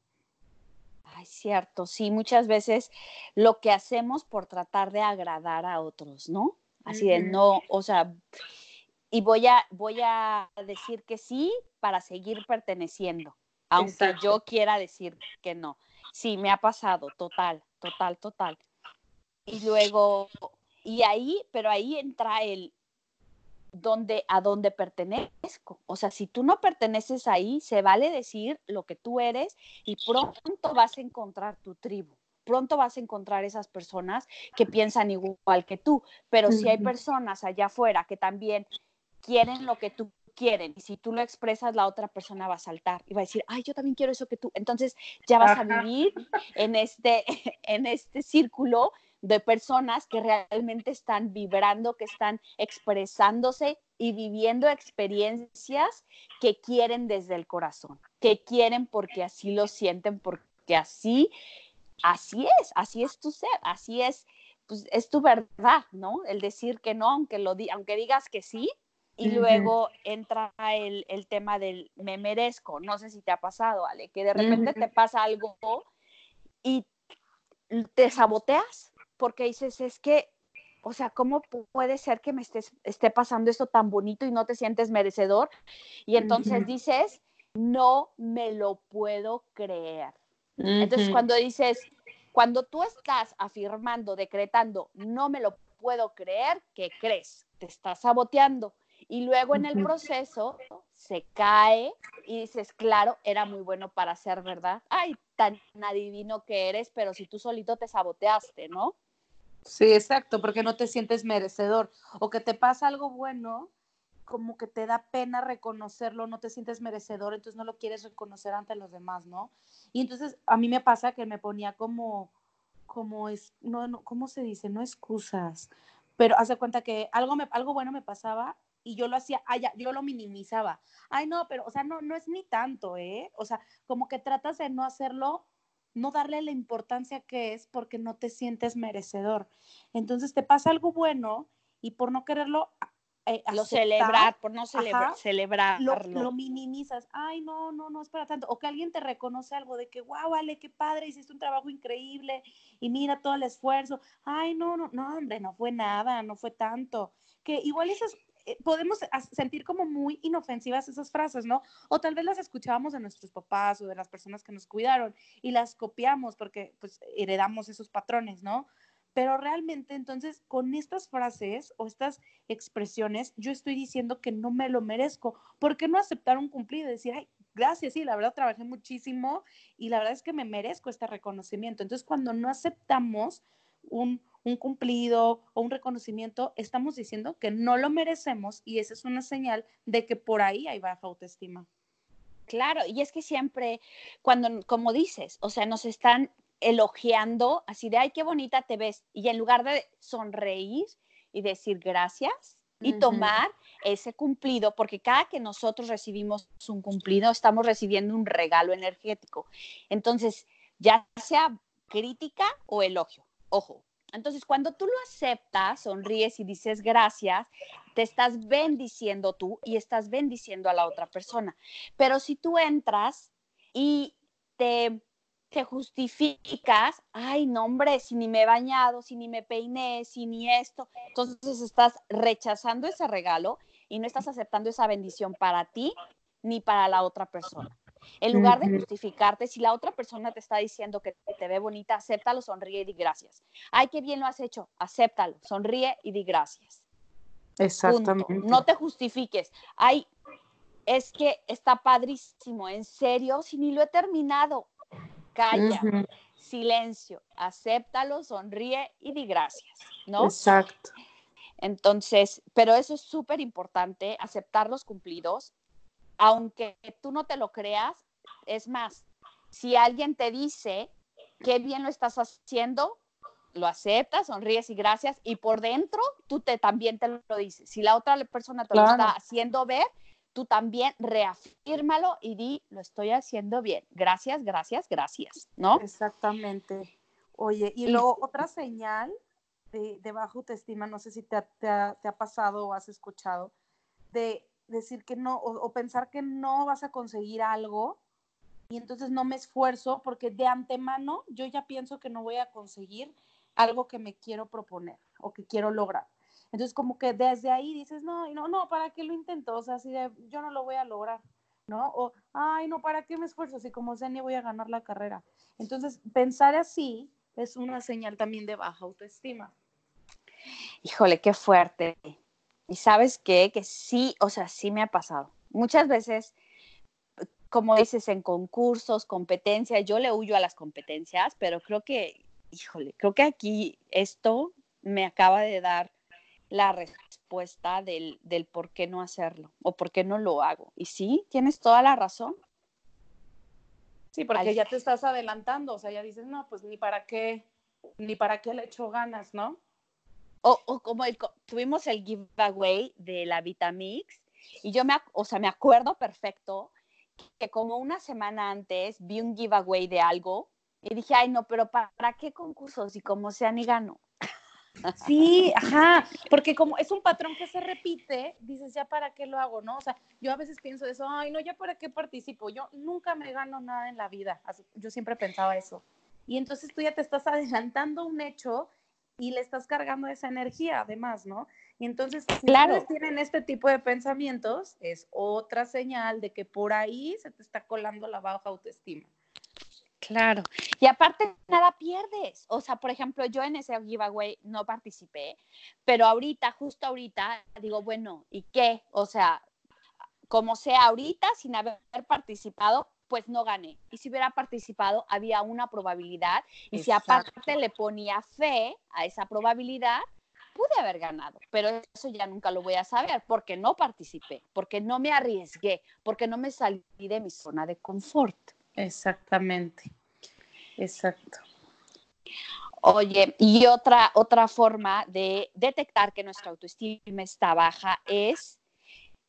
[1.24, 2.90] Ay, cierto, sí, muchas veces
[3.34, 6.58] lo que hacemos por tratar de agradar a otros, ¿no?
[6.84, 8.12] Así de no, o sea,
[9.10, 13.34] y voy a, voy a decir que sí para seguir perteneciendo,
[13.70, 15.78] aunque yo quiera decir que no.
[16.12, 18.58] Sí, me ha pasado, total, total, total.
[19.46, 20.28] Y luego,
[20.82, 22.73] y ahí, pero ahí entra el
[23.74, 25.80] donde, a dónde pertenezco.
[25.86, 29.96] O sea, si tú no perteneces ahí, se vale decir lo que tú eres y
[30.06, 32.14] pronto vas a encontrar tu tribu.
[32.44, 36.02] Pronto vas a encontrar esas personas que piensan igual que tú.
[36.28, 38.66] Pero si hay personas allá afuera que también
[39.20, 40.74] quieren lo que tú quieren.
[40.76, 43.42] Y si tú lo expresas, la otra persona va a saltar y va a decir,
[43.46, 44.50] ay, yo también quiero eso que tú.
[44.54, 44.94] Entonces
[45.26, 46.12] ya vas a vivir
[46.54, 47.24] en este,
[47.62, 48.92] en este círculo
[49.24, 56.04] de personas que realmente están vibrando, que están expresándose y viviendo experiencias
[56.42, 61.30] que quieren desde el corazón, que quieren porque así lo sienten, porque así,
[62.02, 64.26] así es, así es tu ser, así es,
[64.66, 66.22] pues es tu verdad, ¿no?
[66.26, 68.70] El decir que no, aunque, lo aunque digas que sí,
[69.16, 72.80] y luego entra el, el, tema del me merezco.
[72.80, 75.56] No sé si te ha pasado, Ale, que de repente te pasa algo
[76.64, 76.84] y
[77.94, 80.28] te saboteas porque dices, es que,
[80.82, 84.46] o sea, ¿cómo puede ser que me estés, esté pasando esto tan bonito y no
[84.46, 85.50] te sientes merecedor?
[86.06, 87.22] Y entonces dices,
[87.54, 90.12] no me lo puedo creer.
[90.56, 91.80] Entonces, cuando dices,
[92.32, 97.46] cuando tú estás afirmando, decretando, no me lo puedo creer, ¿qué crees?
[97.58, 98.74] Te estás saboteando.
[99.08, 100.56] Y luego en el proceso
[100.94, 101.92] se cae
[102.24, 104.82] y dices, claro, era muy bueno para ser verdad.
[104.88, 108.94] Ay, tan adivino que eres, pero si tú solito te saboteaste, ¿no?
[109.64, 113.70] Sí, exacto, porque no te sientes merecedor o que te pasa algo bueno,
[114.24, 118.54] como que te da pena reconocerlo, no te sientes merecedor, entonces no lo quieres reconocer
[118.54, 119.50] ante los demás, ¿no?
[119.92, 122.30] Y entonces a mí me pasa que me ponía como,
[122.86, 124.68] como es, no, no ¿cómo se dice?
[124.68, 125.70] No excusas,
[126.16, 129.60] pero hace cuenta que algo, me, algo bueno me pasaba y yo lo hacía, ay,
[129.60, 130.80] ya, yo lo minimizaba.
[131.08, 133.32] Ay, no, pero, o sea, no, no es ni tanto, ¿eh?
[133.34, 135.46] O sea, como que tratas de no hacerlo,
[135.94, 139.48] no darle la importancia que es porque no te sientes merecedor.
[139.92, 141.48] Entonces te pasa algo bueno
[141.80, 142.72] y por no quererlo
[143.26, 145.96] eh, lo celebrar, por no celebrar, celebrarlo.
[146.10, 147.08] Lo, minimizas.
[147.12, 148.46] Ay, no, no, no es para tanto.
[148.48, 151.70] O que alguien te reconoce algo de que, wow, vale, qué padre, hiciste un trabajo
[151.70, 152.42] increíble
[152.80, 154.00] y mira todo el esfuerzo.
[154.24, 157.12] Ay, no, no, no, hombre, no fue nada, no fue tanto.
[157.42, 158.14] Que igual esas
[158.62, 158.98] podemos
[159.32, 161.62] sentir como muy inofensivas esas frases, ¿no?
[161.88, 165.14] O tal vez las escuchábamos de nuestros papás o de las personas que nos cuidaron
[165.42, 168.66] y las copiamos porque pues heredamos esos patrones, ¿no?
[169.14, 174.68] Pero realmente entonces con estas frases o estas expresiones yo estoy diciendo que no me
[174.68, 175.38] lo merezco.
[175.58, 179.44] ¿Por qué no aceptar un cumplido y decir, ay, gracias, sí, la verdad trabajé muchísimo
[179.76, 181.82] y la verdad es que me merezco este reconocimiento?
[181.84, 183.44] Entonces cuando no aceptamos
[183.84, 189.04] un, un cumplido o un reconocimiento, estamos diciendo que no lo merecemos y esa es
[189.04, 191.66] una señal de que por ahí hay baja autoestima.
[192.46, 193.80] Claro, y es que siempre,
[194.20, 196.30] cuando, como dices, o sea, nos están
[196.60, 200.86] elogiando así de, ay, qué bonita te ves, y en lugar de sonreír
[201.32, 203.48] y decir gracias y tomar
[203.82, 209.46] ese cumplido, porque cada que nosotros recibimos un cumplido, estamos recibiendo un regalo energético.
[209.88, 210.46] Entonces,
[210.78, 213.82] ya sea crítica o elogio, ojo,
[214.14, 217.46] entonces, cuando tú lo aceptas, sonríes y dices gracias,
[217.94, 221.56] te estás bendiciendo tú y estás bendiciendo a la otra persona.
[221.96, 223.32] Pero si tú entras
[223.72, 224.14] y
[224.56, 225.02] te,
[225.48, 230.26] te justificas, ay, no, hombre, si ni me he bañado, si ni me peiné, si
[230.26, 235.92] ni esto, entonces estás rechazando ese regalo y no estás aceptando esa bendición para ti
[236.42, 237.76] ni para la otra persona.
[238.20, 241.96] En lugar de justificarte, si la otra persona te está diciendo que te ve bonita,
[241.96, 243.42] acéptalo, sonríe y di gracias.
[243.70, 246.82] Ay, qué bien lo has hecho, acéptalo, sonríe y di gracias.
[247.58, 248.34] Exactamente.
[248.34, 249.52] No te justifiques.
[249.76, 250.06] Ay,
[250.86, 254.68] es que está padrísimo, en serio, si ni lo he terminado.
[255.32, 255.80] Calla,
[256.36, 260.24] silencio, acéptalo, sonríe y di gracias, ¿no?
[260.24, 260.90] Exacto.
[261.58, 265.52] Entonces, pero eso es súper importante, aceptar los cumplidos,
[266.18, 268.06] aunque tú no te lo creas,
[268.46, 269.04] es más,
[269.50, 270.90] si alguien te dice
[271.40, 272.98] qué bien lo estás haciendo,
[273.52, 277.70] lo aceptas, sonríes y gracias, y por dentro tú te, también te lo dices.
[277.70, 279.86] Si la otra persona te lo está haciendo ver,
[280.32, 283.86] tú también reafírmalo y di, lo estoy haciendo bien.
[283.90, 285.80] Gracias, gracias, gracias, ¿no?
[285.80, 286.98] Exactamente.
[287.36, 289.12] Oye, y, luego otra señal
[289.70, 293.52] de, de baja autoestima, no sé si te te ha pasado o has escuchado,
[294.12, 297.98] de decir que no o, pensar que no vas a conseguir algo
[298.68, 302.50] y entonces no me esfuerzo porque de antemano yo ya pienso que no voy a
[302.50, 303.14] conseguir
[303.56, 306.06] algo que me quiero proponer o que quiero lograr.
[306.50, 309.56] Entonces como que desde ahí dices, no, no, no, ¿para qué lo intento?
[309.56, 309.92] O sea, así
[310.28, 311.20] yo no lo voy a lograr.
[311.66, 311.88] ¿no?
[311.94, 314.82] O, ay, no, ¿para qué me esfuerzo si como sé ni voy a ganar la
[314.82, 315.22] carrera?
[315.58, 319.52] Entonces, pensar así es una señal también de baja autoestima.
[320.82, 321.96] Híjole, qué fuerte.
[322.66, 325.34] Y sabes qué, que sí, o sea, sí me ha pasado.
[325.50, 326.34] Muchas veces,
[327.50, 332.94] como dices, en concursos, competencias, yo le huyo a las competencias, pero creo que, híjole,
[332.96, 335.92] creo que aquí esto me acaba de dar
[336.48, 340.72] la respuesta del, del por qué no hacerlo o por qué no lo hago.
[340.76, 342.34] Y sí, tienes toda la razón.
[344.10, 347.44] Sí, porque ya te estás adelantando, o sea, ya dices, no, pues ni para qué,
[347.98, 349.58] ni para qué le echo ganas, ¿no?
[350.46, 351.04] O, como
[351.46, 354.20] tuvimos el giveaway de la Vitamix
[354.62, 356.70] y yo me, o sea, me acuerdo perfecto
[357.38, 360.50] que como una semana antes vi un giveaway de algo
[360.82, 362.94] y dije, ay, no, pero ¿para qué concursos?
[362.94, 363.98] Y como sea, ni gano.
[365.06, 369.38] Sí, ajá, porque como es un patrón que se repite, dices, ya para qué lo
[369.38, 369.78] hago, ¿no?
[369.78, 373.14] O sea, yo a veces pienso eso, ay, no, ya para qué participo, yo nunca
[373.14, 374.42] me gano nada en la vida,
[374.74, 375.84] yo siempre pensaba eso.
[376.26, 378.68] Y entonces tú ya te estás adelantando un hecho
[379.18, 381.46] y le estás cargando esa energía además, ¿no?
[381.78, 382.84] Y entonces, si claro.
[382.86, 387.66] tienen este tipo de pensamientos, es otra señal de que por ahí se te está
[387.66, 389.08] colando la baja autoestima.
[390.00, 390.42] Claro.
[390.80, 392.44] Y aparte, nada pierdes.
[392.48, 395.38] O sea, por ejemplo, yo en ese giveaway no participé,
[395.84, 398.82] pero ahorita, justo ahorita, digo, bueno, ¿y qué?
[398.90, 399.42] O sea,
[400.28, 403.78] como sea ahorita, sin haber participado, pues no gané.
[403.90, 406.42] Y si hubiera participado, había una probabilidad.
[406.70, 410.00] Y si aparte le ponía fe a esa probabilidad,
[410.54, 411.38] pude haber ganado.
[411.50, 415.82] Pero eso ya nunca lo voy a saber porque no participé, porque no me arriesgué,
[416.02, 418.36] porque no me salí de mi zona de confort.
[418.74, 419.90] Exactamente,
[420.76, 421.38] exacto.
[422.86, 428.58] Oye, y otra, otra forma de detectar que nuestra autoestima está baja es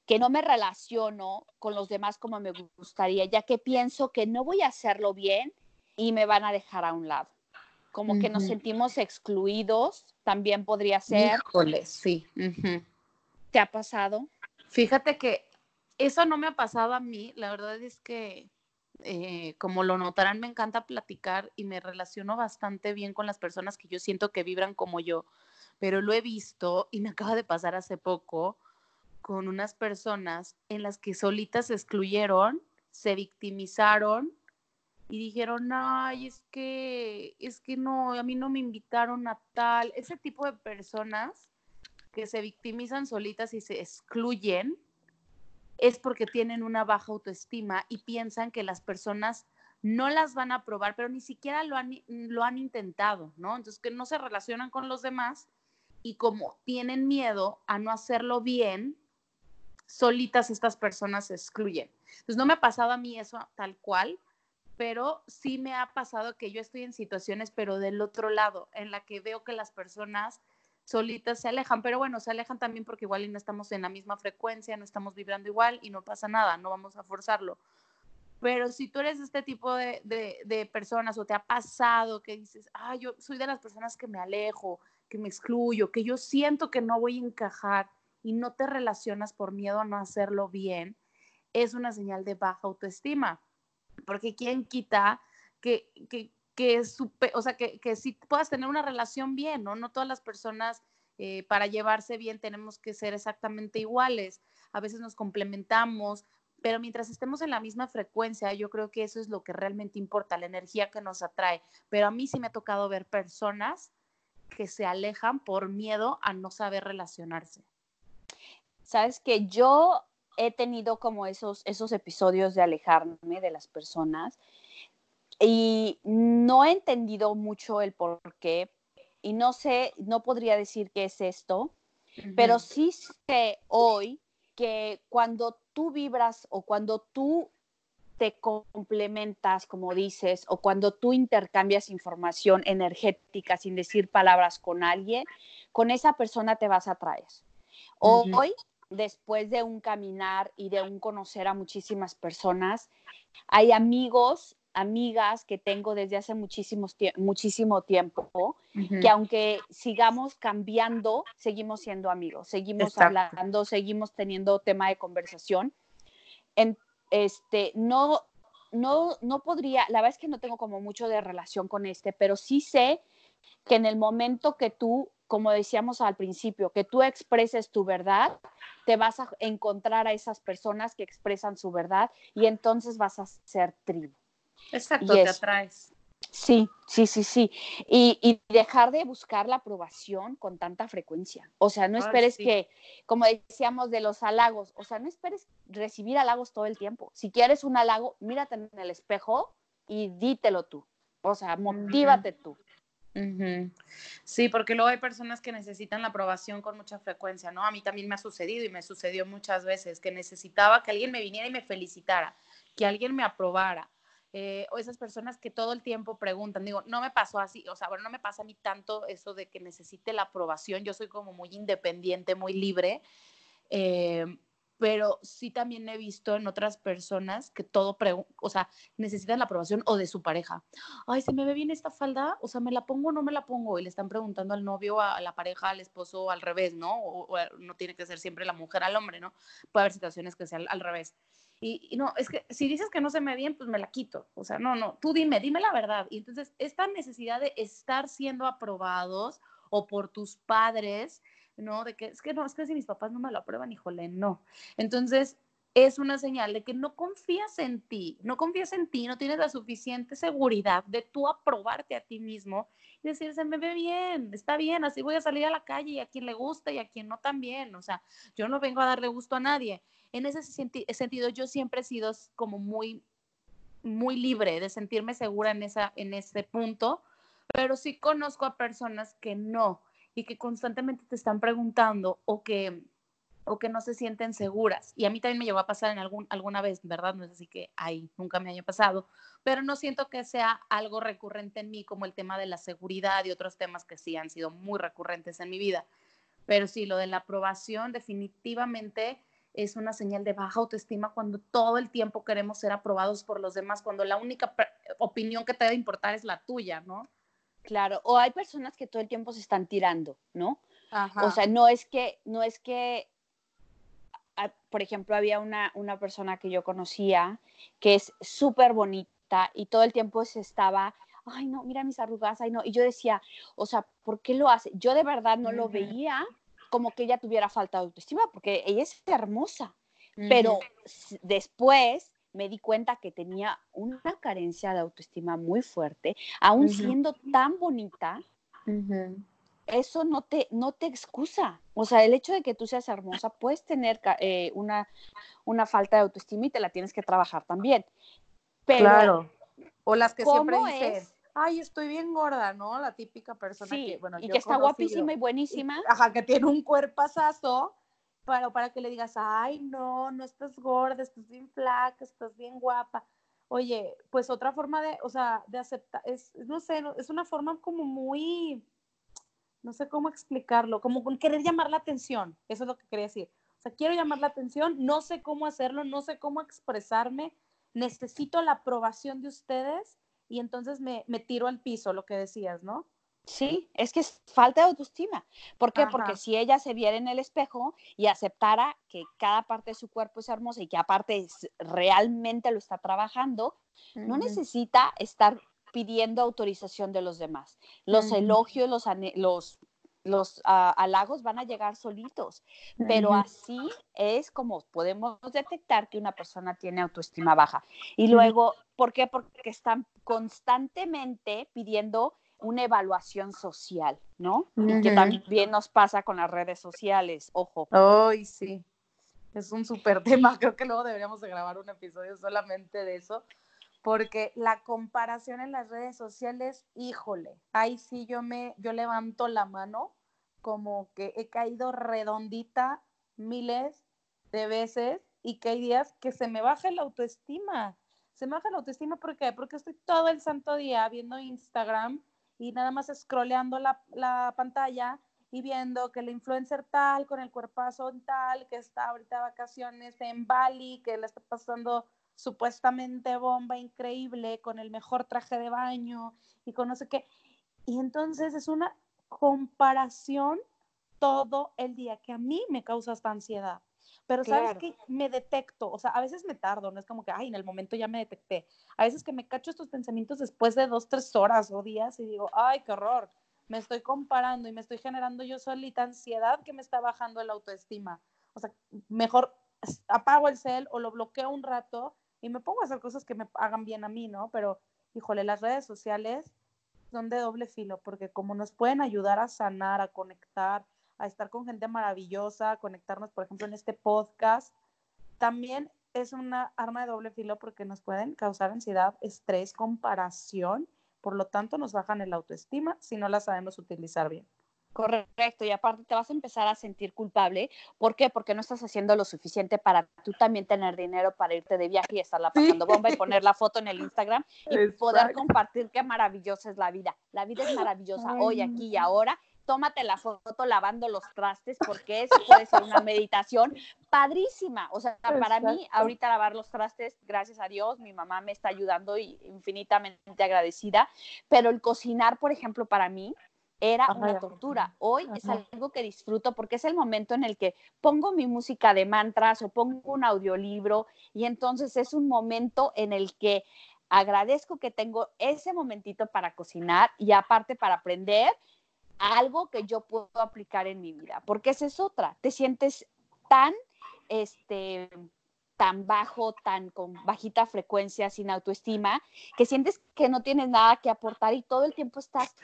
[0.05, 4.43] que no me relaciono con los demás como me gustaría, ya que pienso que no
[4.43, 5.51] voy a hacerlo bien
[5.95, 7.29] y me van a dejar a un lado.
[7.91, 11.39] Como que nos sentimos excluidos, también podría ser.
[11.39, 12.27] Híjole, sí.
[13.51, 14.27] ¿Te ha pasado?
[14.67, 15.45] Fíjate que
[15.97, 18.49] eso no me ha pasado a mí, la verdad es que
[18.99, 23.77] eh, como lo notarán, me encanta platicar y me relaciono bastante bien con las personas
[23.77, 25.25] que yo siento que vibran como yo,
[25.79, 28.57] pero lo he visto y me acaba de pasar hace poco
[29.25, 32.61] con unas personas en las que solitas se excluyeron,
[32.91, 34.31] se victimizaron
[35.09, 39.91] y dijeron, ay, es que, es que no, a mí no me invitaron a tal.
[39.95, 41.49] Ese tipo de personas
[42.11, 44.77] que se victimizan solitas y se excluyen,
[45.79, 49.47] es porque tienen una baja autoestima y piensan que las personas
[49.81, 53.55] no las van a probar, pero ni siquiera lo han, lo han intentado, ¿no?
[53.55, 55.47] Entonces, que no se relacionan con los demás
[56.03, 58.95] y como tienen miedo a no hacerlo bien,
[59.85, 61.89] solitas estas personas se excluyen.
[62.07, 64.19] Entonces, no me ha pasado a mí eso tal cual,
[64.77, 68.91] pero sí me ha pasado que yo estoy en situaciones, pero del otro lado, en
[68.91, 70.41] la que veo que las personas
[70.83, 74.17] solitas se alejan, pero bueno, se alejan también porque igual no estamos en la misma
[74.17, 77.57] frecuencia, no estamos vibrando igual y no pasa nada, no vamos a forzarlo.
[78.39, 82.69] Pero si tú eres este tipo de, de, personas o te ha pasado que dices,
[82.73, 86.69] ah, yo soy de las personas que me alejo, que me excluyo, que yo siento
[86.69, 87.89] que no voy a encajar
[88.25, 90.97] y no te relacionas por miedo a no hacerlo bien,
[91.53, 93.39] es una señal de baja autoestima.
[94.07, 95.21] Porque quién quita
[95.61, 96.81] que, que, que,
[97.35, 99.75] o sea, que, que sí puedas tener una relación bien, ¿no?
[99.75, 100.81] No todas las personas
[101.19, 104.41] eh, para llevarse bien tenemos que ser exactamente iguales.
[104.71, 106.25] A veces nos complementamos,
[106.63, 109.99] pero mientras estemos en la misma frecuencia, yo creo que eso es lo que realmente
[109.99, 111.61] importa, la energía que nos atrae.
[111.89, 113.91] Pero a mí sí me ha tocado ver personas
[114.49, 117.63] que se alejan por miedo a no saber relacionarse.
[118.85, 120.01] Sabes que yo
[120.37, 124.37] he tenido como esos, esos episodios de alejarme de las personas
[125.39, 128.69] y no he entendido mucho el por qué
[129.21, 131.71] y no sé, no podría decir qué es esto,
[132.35, 134.19] pero sí sé hoy
[134.55, 137.49] que cuando tú vibras o cuando tú
[138.17, 145.25] te complementas, como dices, o cuando tú intercambias información energética sin decir palabras con alguien,
[145.71, 147.25] con esa persona te vas a traer.
[147.99, 148.53] Hoy,
[148.89, 152.89] después de un caminar y de un conocer a muchísimas personas,
[153.47, 158.57] hay amigos amigas que tengo desde hace muchísimos muchísimo tiempo,
[159.01, 165.73] que aunque sigamos cambiando, seguimos siendo amigos, seguimos hablando, seguimos teniendo tema de conversación.
[166.57, 166.77] En,
[167.09, 168.21] este, no,
[168.71, 172.11] no, no podría, la verdad es que no tengo como mucho de relación con este,
[172.11, 173.01] pero sí sé
[173.65, 178.39] que en el momento que tú como decíamos al principio, que tú expreses tu verdad,
[178.85, 183.25] te vas a encontrar a esas personas que expresan su verdad y entonces vas a
[183.25, 184.13] ser tribu.
[184.71, 185.95] Exacto, te atraes.
[186.31, 187.51] Sí, sí, sí, sí.
[187.87, 191.49] Y, dejar de buscar la aprobación con tanta frecuencia.
[191.59, 192.67] O sea, no esperes que,
[193.05, 197.09] como decíamos de los halagos, o sea, no esperes recibir halagos todo el tiempo.
[197.13, 199.55] Si quieres un halago, mírate en el espejo
[199.87, 200.85] y dítelo tú.
[201.21, 202.57] O sea, motívate tú.
[204.25, 207.63] Sí, porque luego hay personas que necesitan la aprobación con mucha frecuencia, ¿no?
[207.63, 211.11] A mí también me ha sucedido y me sucedió muchas veces que necesitaba que alguien
[211.11, 212.35] me viniera y me felicitara,
[212.75, 213.89] que alguien me aprobara.
[214.33, 217.75] Eh, o esas personas que todo el tiempo preguntan, digo, no me pasó así, o
[217.77, 220.93] sea, bueno, no me pasa a mí tanto eso de que necesite la aprobación, yo
[220.93, 223.01] soy como muy independiente, muy libre,
[223.69, 224.25] eh,
[224.77, 227.97] pero sí también he visto en otras personas que todo,
[228.41, 230.63] o sea, necesitan la aprobación o de su pareja.
[231.07, 232.37] Ay, ¿se me ve bien esta falda?
[232.41, 233.79] O sea, ¿me la pongo o no me la pongo?
[233.79, 236.93] Y le están preguntando al novio, a, la pareja, al esposo, al revés, ¿no?
[236.99, 239.33] O, no tiene que ser siempre la mujer al hombre, ¿no?
[239.71, 241.15] Puede haber situaciones que sean al, revés.
[241.61, 243.79] Y, y, no, es que si dices que no se me ve bien, pues me
[243.79, 244.27] la quito.
[244.33, 246.07] O sea, no, no, tú dime, dime la verdad.
[246.09, 251.23] Y entonces, esta necesidad de estar siendo aprobados o por tus padres,
[251.57, 251.83] ¿no?
[251.83, 254.07] De que es que no, es que si mis papás no me lo aprueban, híjole,
[254.09, 254.41] no.
[254.77, 255.37] Entonces,
[255.75, 259.37] es una señal de que no confías en ti, no confías en ti, no tienes
[259.37, 262.69] la suficiente seguridad de tú aprobarte a ti mismo
[263.03, 265.91] y decir, se me ve bien, está bien, así voy a salir a la calle
[265.91, 267.75] y a quien le gusta y a quien no también.
[267.75, 268.01] O sea,
[268.37, 269.81] yo no vengo a darle gusto a nadie.
[270.13, 273.03] En ese sentido, yo siempre he sido como muy,
[273.83, 277.03] muy libre de sentirme segura en, esa, en ese punto,
[277.47, 279.81] pero sí conozco a personas que no,
[280.15, 282.81] y que constantemente te están preguntando o que,
[283.43, 284.93] o que no se sienten seguras.
[284.95, 287.13] Y a mí también me llegó a pasar en algún, alguna vez, ¿verdad?
[287.13, 289.07] No es así que ahí nunca me haya pasado,
[289.43, 293.25] pero no siento que sea algo recurrente en mí como el tema de la seguridad
[293.25, 295.85] y otros temas que sí han sido muy recurrentes en mi vida.
[296.45, 299.19] Pero sí, lo de la aprobación definitivamente
[299.53, 303.53] es una señal de baja autoestima cuando todo el tiempo queremos ser aprobados por los
[303.53, 304.53] demás, cuando la única
[304.97, 307.09] opinión que te debe importar es la tuya, ¿no?
[307.65, 310.59] Claro, o hay personas que todo el tiempo se están tirando, ¿no?
[311.21, 313.07] O sea, no es que, no es que,
[314.69, 317.39] por ejemplo, había una, una persona que yo conocía
[317.79, 320.95] que es súper bonita y todo el tiempo se estaba,
[321.25, 322.61] ay, no, mira mis arrugas, ay, no.
[322.63, 323.21] Y yo decía,
[323.55, 324.71] o sea, ¿por qué lo hace?
[324.73, 326.25] Yo de verdad no lo veía
[326.69, 329.73] como que ella tuviera falta de autoestima, porque ella es hermosa.
[330.15, 330.59] Pero
[331.21, 337.57] después me di cuenta que tenía una carencia de autoestima muy fuerte, aún siendo tan
[337.57, 338.19] bonita,
[339.67, 341.59] eso no te, no te excusa.
[341.73, 344.87] O sea, el hecho de que tú seas hermosa, puedes tener eh, una,
[345.45, 347.85] una falta de autoestima y te la tienes que trabajar también.
[348.65, 349.31] Pero, claro.
[349.83, 352.79] O las que siempre dicen, ay, estoy bien gorda, ¿no?
[352.79, 355.81] La típica persona que, bueno, y que está guapísima y buenísima.
[355.87, 357.73] ajá, que tiene un cuerpazazo
[358.25, 362.59] para, para que le digas, ay, no, no estás gorda, estás bien flaca, estás bien
[362.59, 363.05] guapa.
[363.47, 367.61] Oye, pues otra forma de, o sea, de aceptar, es, no sé, es una forma
[367.61, 368.63] como muy,
[369.61, 373.29] no sé cómo explicarlo, como querer llamar la atención, eso es lo que quería decir.
[373.59, 377.35] O sea, quiero llamar la atención, no sé cómo hacerlo, no sé cómo expresarme,
[377.73, 382.63] necesito la aprobación de ustedes y entonces me, me tiro al piso, lo que decías,
[382.63, 382.87] ¿no?
[383.25, 385.25] Sí, es que es falta de autoestima.
[385.57, 385.87] ¿Por qué?
[385.87, 389.89] Porque si ella se viera en el espejo y aceptara que cada parte de su
[389.89, 393.55] cuerpo es hermosa y que aparte realmente lo está trabajando,
[393.95, 395.39] no necesita estar
[395.73, 397.59] pidiendo autorización de los demás.
[397.85, 399.59] Los elogios, los, los,
[400.03, 402.43] los ah, halagos van a llegar solitos,
[402.87, 403.59] pero así
[403.93, 407.63] es como podemos detectar que una persona tiene autoestima baja.
[407.97, 409.07] Y luego, ¿por qué?
[409.07, 414.51] Porque están constantemente pidiendo una evaluación social, ¿no?
[414.55, 417.67] Y que también nos pasa con las redes sociales, ojo.
[417.71, 418.63] Ay, sí.
[419.33, 420.37] Es un súper tema.
[420.39, 423.23] Creo que luego deberíamos de grabar un episodio solamente de eso,
[423.81, 429.45] porque la comparación en las redes sociales, híjole, ahí sí yo me, yo levanto la
[429.45, 429.93] mano
[430.41, 432.81] como que he caído redondita
[433.17, 433.83] miles
[434.31, 437.75] de veces y que hay días que se me baja la autoestima.
[438.13, 439.33] Se me baja la autoestima ¿por qué?
[439.33, 442.01] porque estoy todo el santo día viendo Instagram
[442.37, 444.99] y nada más scrolleando la, la pantalla
[445.31, 449.99] y viendo que el influencer tal, con el cuerpazo tal, que está ahorita de vacaciones
[449.99, 456.13] en Bali, que le está pasando supuestamente bomba increíble, con el mejor traje de baño
[456.45, 457.07] y con no sé qué.
[457.65, 458.75] Y entonces es una
[459.09, 460.39] comparación
[460.99, 463.61] todo el día que a mí me causa esta ansiedad.
[464.07, 467.11] Pero sabes que me detecto, o sea, a veces me tardo, no es como que,
[467.11, 468.45] ay, en el momento ya me detecté.
[468.77, 472.05] A veces que me cacho estos pensamientos después de dos, tres horas o días y
[472.05, 473.09] digo, ay, qué horror.
[473.47, 477.33] me estoy comparando y me estoy generando yo solita ansiedad que me está bajando la
[477.33, 477.99] autoestima.
[478.33, 478.51] O sea,
[478.89, 479.35] mejor
[479.87, 483.15] apago el cel o lo bloqueo un rato y me pongo a hacer cosas que
[483.15, 484.29] me hagan bien a mí, ¿no?
[484.31, 484.59] Pero,
[484.93, 486.31] híjole, las redes sociales
[486.91, 490.65] son de doble filo, porque como nos pueden ayudar a sanar, a conectar,
[490.97, 494.53] a estar con gente maravillosa, a conectarnos, por ejemplo, en este podcast,
[495.17, 500.67] también es una arma de doble filo porque nos pueden causar ansiedad, estrés, comparación,
[501.01, 504.27] por lo tanto nos bajan el autoestima si no la sabemos utilizar bien.
[504.75, 507.49] Correcto, y aparte te vas a empezar a sentir culpable.
[507.77, 508.09] ¿Por qué?
[508.09, 511.95] Porque no estás haciendo lo suficiente para tú también tener dinero para irte de viaje
[511.95, 515.81] y estarla pasando bomba y poner la foto en el Instagram y poder compartir qué
[515.81, 516.97] maravillosa es la vida.
[517.13, 519.17] La vida es maravillosa hoy, aquí y ahora.
[519.45, 523.55] Tómate la foto lavando los trastes porque eso puede ser una meditación
[523.89, 524.69] padrísima.
[524.71, 528.49] O sea, para mí, ahorita lavar los trastes, gracias a Dios, mi mamá me está
[528.49, 530.89] ayudando y infinitamente agradecida.
[531.29, 533.15] Pero el cocinar, por ejemplo, para mí,
[533.59, 534.75] era una tortura.
[534.79, 538.73] Hoy es algo que disfruto porque es el momento en el que pongo mi música
[538.73, 543.43] de mantras o pongo un audiolibro y entonces es un momento en el que
[543.89, 548.31] agradezco que tengo ese momentito para cocinar y aparte para aprender
[548.99, 552.85] algo que yo puedo aplicar en mi vida, porque esa es otra, te sientes
[553.29, 553.53] tan
[554.09, 554.89] este
[555.57, 559.01] tan bajo, tan con bajita frecuencia, sin autoestima,
[559.37, 562.35] que sientes que no tienes nada que aportar y todo el tiempo estás